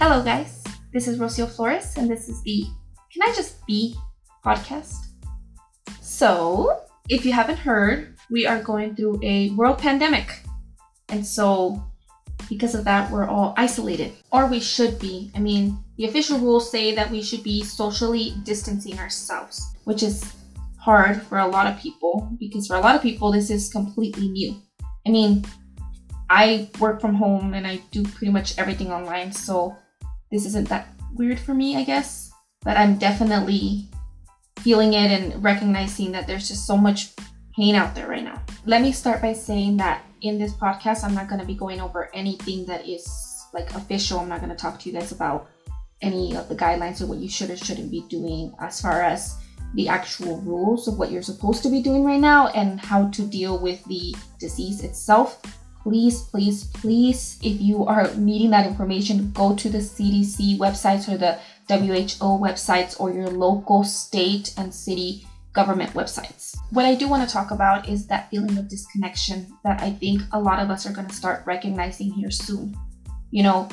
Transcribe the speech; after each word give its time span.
Hello, 0.00 0.22
guys. 0.22 0.62
This 0.92 1.08
is 1.08 1.18
Rocio 1.18 1.50
Flores, 1.50 1.96
and 1.96 2.08
this 2.08 2.28
is 2.28 2.40
the 2.42 2.62
Can 3.12 3.20
I 3.20 3.34
Just 3.34 3.66
Be 3.66 3.96
podcast. 4.46 4.94
So, 6.00 6.82
if 7.08 7.26
you 7.26 7.32
haven't 7.32 7.58
heard, 7.58 8.14
we 8.30 8.46
are 8.46 8.62
going 8.62 8.94
through 8.94 9.18
a 9.24 9.50
world 9.58 9.78
pandemic. 9.78 10.44
And 11.08 11.26
so, 11.26 11.82
because 12.48 12.76
of 12.76 12.84
that, 12.84 13.10
we're 13.10 13.26
all 13.26 13.54
isolated, 13.56 14.12
or 14.30 14.46
we 14.46 14.60
should 14.60 15.00
be. 15.00 15.32
I 15.34 15.40
mean, 15.40 15.76
the 15.96 16.04
official 16.04 16.38
rules 16.38 16.70
say 16.70 16.94
that 16.94 17.10
we 17.10 17.20
should 17.20 17.42
be 17.42 17.64
socially 17.64 18.34
distancing 18.44 19.00
ourselves, 19.00 19.74
which 19.82 20.04
is 20.04 20.22
hard 20.76 21.20
for 21.22 21.38
a 21.38 21.48
lot 21.48 21.66
of 21.66 21.76
people 21.76 22.30
because 22.38 22.68
for 22.68 22.76
a 22.76 22.80
lot 22.80 22.94
of 22.94 23.02
people, 23.02 23.32
this 23.32 23.50
is 23.50 23.68
completely 23.68 24.28
new. 24.28 24.62
I 25.04 25.10
mean, 25.10 25.44
I 26.30 26.70
work 26.78 27.00
from 27.00 27.16
home 27.16 27.52
and 27.52 27.66
I 27.66 27.80
do 27.90 28.04
pretty 28.04 28.30
much 28.30 28.56
everything 28.58 28.92
online, 28.92 29.32
so 29.32 29.76
this 30.30 30.46
isn't 30.46 30.68
that 30.68 30.88
weird 31.14 31.38
for 31.38 31.54
me, 31.54 31.76
I 31.76 31.84
guess. 31.84 32.30
But 32.62 32.76
I'm 32.76 32.98
definitely 32.98 33.88
feeling 34.60 34.94
it 34.94 35.10
and 35.10 35.42
recognizing 35.42 36.12
that 36.12 36.26
there's 36.26 36.48
just 36.48 36.66
so 36.66 36.76
much 36.76 37.12
pain 37.54 37.74
out 37.74 37.94
there 37.94 38.08
right 38.08 38.24
now. 38.24 38.42
Let 38.66 38.82
me 38.82 38.92
start 38.92 39.22
by 39.22 39.32
saying 39.32 39.76
that 39.78 40.04
in 40.22 40.38
this 40.38 40.52
podcast, 40.52 41.04
I'm 41.04 41.14
not 41.14 41.28
going 41.28 41.40
to 41.40 41.46
be 41.46 41.54
going 41.54 41.80
over 41.80 42.10
anything 42.14 42.66
that 42.66 42.88
is 42.88 43.08
like 43.52 43.72
official. 43.74 44.20
I'm 44.20 44.28
not 44.28 44.40
going 44.40 44.50
to 44.50 44.56
talk 44.56 44.78
to 44.80 44.90
you 44.90 44.98
guys 44.98 45.12
about 45.12 45.48
any 46.02 46.36
of 46.36 46.48
the 46.48 46.56
guidelines 46.56 47.00
or 47.00 47.06
what 47.06 47.18
you 47.18 47.28
should 47.28 47.50
or 47.50 47.56
shouldn't 47.56 47.90
be 47.90 48.04
doing 48.08 48.52
as 48.60 48.80
far 48.80 49.02
as 49.02 49.36
the 49.74 49.88
actual 49.88 50.40
rules 50.42 50.88
of 50.88 50.98
what 50.98 51.10
you're 51.10 51.22
supposed 51.22 51.62
to 51.62 51.68
be 51.68 51.82
doing 51.82 52.04
right 52.04 52.20
now 52.20 52.48
and 52.48 52.80
how 52.80 53.08
to 53.10 53.22
deal 53.22 53.58
with 53.58 53.84
the 53.84 54.14
disease 54.38 54.82
itself 54.82 55.42
please, 55.88 56.20
please, 56.24 56.64
please, 56.64 57.38
if 57.42 57.58
you 57.62 57.86
are 57.86 58.12
needing 58.14 58.50
that 58.50 58.66
information, 58.66 59.30
go 59.32 59.56
to 59.56 59.70
the 59.70 59.78
CDC 59.78 60.58
websites 60.58 61.08
or 61.08 61.16
the 61.16 61.38
WHO 61.66 62.38
websites 62.38 63.00
or 63.00 63.10
your 63.10 63.28
local 63.28 63.84
state 63.84 64.52
and 64.58 64.74
city 64.74 65.26
government 65.54 65.90
websites. 65.94 66.54
What 66.72 66.84
I 66.84 66.94
do 66.94 67.08
want 67.08 67.26
to 67.26 67.32
talk 67.32 67.52
about 67.52 67.88
is 67.88 68.06
that 68.08 68.28
feeling 68.28 68.58
of 68.58 68.68
disconnection 68.68 69.46
that 69.64 69.80
I 69.80 69.92
think 69.92 70.20
a 70.32 70.38
lot 70.38 70.58
of 70.58 70.68
us 70.68 70.84
are 70.84 70.92
going 70.92 71.08
to 71.08 71.14
start 71.14 71.42
recognizing 71.46 72.12
here 72.12 72.30
soon. 72.30 72.76
You 73.30 73.44
know, 73.44 73.70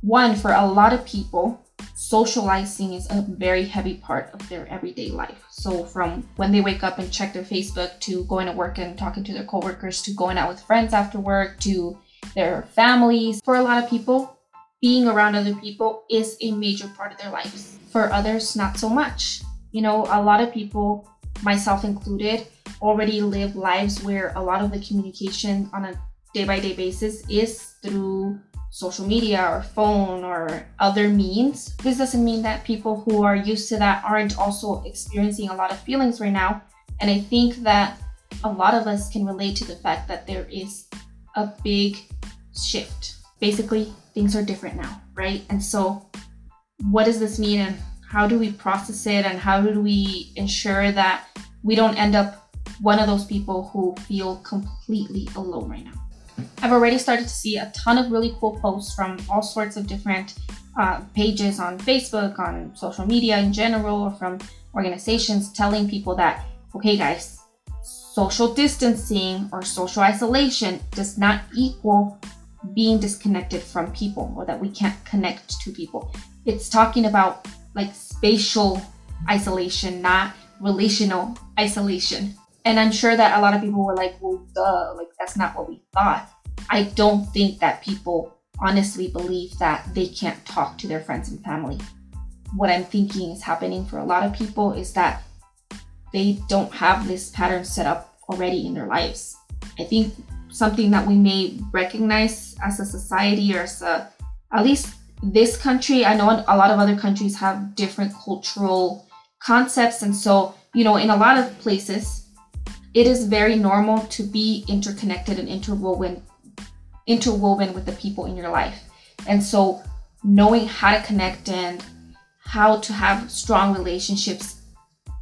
one, 0.00 0.36
for 0.36 0.52
a 0.52 0.66
lot 0.66 0.94
of 0.94 1.04
people, 1.04 1.65
socializing 1.94 2.92
is 2.94 3.06
a 3.10 3.22
very 3.22 3.64
heavy 3.64 3.94
part 3.94 4.30
of 4.32 4.48
their 4.48 4.66
everyday 4.68 5.10
life. 5.10 5.44
So 5.50 5.84
from 5.84 6.28
when 6.36 6.52
they 6.52 6.60
wake 6.60 6.82
up 6.82 6.98
and 6.98 7.12
check 7.12 7.32
their 7.32 7.42
Facebook 7.42 7.98
to 8.00 8.24
going 8.24 8.46
to 8.46 8.52
work 8.52 8.78
and 8.78 8.98
talking 8.98 9.24
to 9.24 9.32
their 9.32 9.44
coworkers 9.44 10.02
to 10.02 10.12
going 10.12 10.38
out 10.38 10.48
with 10.48 10.60
friends 10.60 10.92
after 10.92 11.18
work 11.18 11.58
to 11.60 11.98
their 12.34 12.62
families. 12.72 13.40
For 13.44 13.56
a 13.56 13.62
lot 13.62 13.82
of 13.82 13.90
people, 13.90 14.38
being 14.80 15.08
around 15.08 15.34
other 15.34 15.54
people 15.54 16.04
is 16.10 16.36
a 16.40 16.52
major 16.52 16.88
part 16.96 17.12
of 17.12 17.18
their 17.18 17.30
lives. 17.30 17.78
For 17.90 18.12
others, 18.12 18.56
not 18.56 18.76
so 18.76 18.88
much. 18.88 19.42
You 19.72 19.82
know, 19.82 20.06
a 20.10 20.22
lot 20.22 20.40
of 20.40 20.52
people, 20.52 21.08
myself 21.42 21.84
included, 21.84 22.46
already 22.80 23.20
live 23.20 23.56
lives 23.56 24.02
where 24.02 24.32
a 24.36 24.42
lot 24.42 24.62
of 24.62 24.70
the 24.70 24.80
communication 24.80 25.70
on 25.72 25.86
a 25.86 25.98
day 26.34 26.44
by 26.44 26.60
day 26.60 26.74
basis 26.74 27.28
is 27.30 27.74
through 27.82 28.38
social 28.76 29.06
media 29.06 29.42
or 29.42 29.62
phone 29.62 30.22
or 30.22 30.66
other 30.80 31.08
means. 31.08 31.74
This 31.78 31.96
doesn't 31.96 32.22
mean 32.22 32.42
that 32.42 32.62
people 32.62 33.00
who 33.00 33.22
are 33.22 33.34
used 33.34 33.70
to 33.70 33.78
that 33.78 34.04
aren't 34.04 34.36
also 34.38 34.82
experiencing 34.84 35.48
a 35.48 35.56
lot 35.56 35.72
of 35.72 35.78
feelings 35.80 36.20
right 36.20 36.32
now. 36.32 36.60
And 37.00 37.10
I 37.10 37.20
think 37.20 37.56
that 37.64 37.98
a 38.44 38.52
lot 38.52 38.74
of 38.74 38.86
us 38.86 39.08
can 39.08 39.24
relate 39.24 39.56
to 39.56 39.64
the 39.64 39.76
fact 39.76 40.08
that 40.08 40.26
there 40.26 40.46
is 40.52 40.88
a 41.36 41.50
big 41.64 41.96
shift. 42.54 43.14
Basically, 43.40 43.94
things 44.12 44.36
are 44.36 44.44
different 44.44 44.76
now, 44.76 45.00
right? 45.14 45.42
And 45.48 45.62
so, 45.62 46.10
what 46.90 47.06
does 47.06 47.18
this 47.18 47.38
mean 47.38 47.60
and 47.60 47.76
how 48.06 48.28
do 48.28 48.38
we 48.38 48.52
process 48.52 49.06
it 49.06 49.24
and 49.24 49.38
how 49.38 49.62
do 49.62 49.80
we 49.80 50.32
ensure 50.36 50.92
that 50.92 51.28
we 51.62 51.76
don't 51.76 51.96
end 51.96 52.14
up 52.14 52.52
one 52.82 52.98
of 52.98 53.06
those 53.06 53.24
people 53.24 53.70
who 53.72 53.94
feel 54.06 54.36
completely 54.44 55.28
alone 55.34 55.70
right 55.70 55.84
now? 55.86 56.05
I've 56.62 56.72
already 56.72 56.98
started 56.98 57.24
to 57.24 57.28
see 57.34 57.56
a 57.56 57.72
ton 57.76 57.98
of 57.98 58.10
really 58.10 58.34
cool 58.38 58.58
posts 58.60 58.94
from 58.94 59.18
all 59.30 59.42
sorts 59.42 59.76
of 59.76 59.86
different 59.86 60.34
uh, 60.78 61.00
pages 61.14 61.58
on 61.60 61.78
Facebook, 61.78 62.38
on 62.38 62.74
social 62.74 63.06
media 63.06 63.38
in 63.38 63.52
general, 63.52 64.02
or 64.02 64.10
from 64.12 64.38
organizations 64.74 65.52
telling 65.52 65.88
people 65.88 66.14
that, 66.16 66.44
okay, 66.74 66.96
guys, 66.96 67.40
social 67.82 68.52
distancing 68.52 69.48
or 69.52 69.62
social 69.62 70.02
isolation 70.02 70.80
does 70.92 71.18
not 71.18 71.42
equal 71.54 72.18
being 72.74 72.98
disconnected 72.98 73.62
from 73.62 73.92
people 73.92 74.34
or 74.36 74.44
that 74.44 74.58
we 74.58 74.70
can't 74.70 75.02
connect 75.04 75.60
to 75.60 75.70
people. 75.70 76.12
It's 76.44 76.68
talking 76.68 77.06
about 77.06 77.46
like 77.74 77.94
spatial 77.94 78.82
isolation, 79.30 80.02
not 80.02 80.34
relational 80.60 81.36
isolation. 81.58 82.34
And 82.66 82.80
I'm 82.80 82.90
sure 82.90 83.16
that 83.16 83.38
a 83.38 83.40
lot 83.40 83.54
of 83.54 83.60
people 83.60 83.84
were 83.84 83.94
like, 83.94 84.16
well, 84.20 84.44
duh, 84.52 84.94
like 84.96 85.06
that's 85.20 85.36
not 85.36 85.56
what 85.56 85.68
we 85.68 85.80
thought. 85.94 86.28
I 86.68 86.82
don't 86.82 87.24
think 87.32 87.60
that 87.60 87.80
people 87.80 88.36
honestly 88.58 89.06
believe 89.06 89.56
that 89.58 89.86
they 89.94 90.08
can't 90.08 90.44
talk 90.44 90.76
to 90.78 90.88
their 90.88 91.00
friends 91.00 91.28
and 91.28 91.40
family. 91.44 91.78
What 92.56 92.68
I'm 92.68 92.82
thinking 92.82 93.30
is 93.30 93.40
happening 93.40 93.86
for 93.86 93.98
a 93.98 94.04
lot 94.04 94.24
of 94.24 94.32
people 94.32 94.72
is 94.72 94.92
that 94.94 95.22
they 96.12 96.40
don't 96.48 96.72
have 96.72 97.06
this 97.06 97.30
pattern 97.30 97.64
set 97.64 97.86
up 97.86 98.18
already 98.28 98.66
in 98.66 98.74
their 98.74 98.86
lives. 98.86 99.36
I 99.78 99.84
think 99.84 100.12
something 100.48 100.90
that 100.90 101.06
we 101.06 101.14
may 101.14 101.60
recognize 101.70 102.56
as 102.64 102.80
a 102.80 102.84
society 102.84 103.54
or 103.54 103.60
as 103.60 103.80
a, 103.80 104.10
at 104.52 104.64
least 104.64 104.92
this 105.22 105.56
country, 105.56 106.04
I 106.04 106.16
know 106.16 106.42
a 106.48 106.56
lot 106.56 106.72
of 106.72 106.80
other 106.80 106.96
countries 106.96 107.38
have 107.38 107.76
different 107.76 108.12
cultural 108.12 109.06
concepts. 109.38 110.02
And 110.02 110.16
so, 110.16 110.54
you 110.74 110.82
know, 110.82 110.96
in 110.96 111.10
a 111.10 111.16
lot 111.16 111.38
of 111.38 111.56
places, 111.60 112.15
it 112.96 113.06
is 113.06 113.26
very 113.26 113.56
normal 113.56 113.98
to 114.06 114.22
be 114.22 114.64
interconnected 114.68 115.38
and 115.38 115.50
interwoven 115.50 116.22
interwoven 117.06 117.74
with 117.74 117.84
the 117.84 117.92
people 117.92 118.24
in 118.24 118.36
your 118.36 118.48
life. 118.48 118.84
And 119.28 119.42
so 119.42 119.82
knowing 120.24 120.66
how 120.66 120.96
to 120.96 121.06
connect 121.06 121.50
and 121.50 121.84
how 122.38 122.78
to 122.78 122.92
have 122.94 123.30
strong 123.30 123.74
relationships 123.74 124.62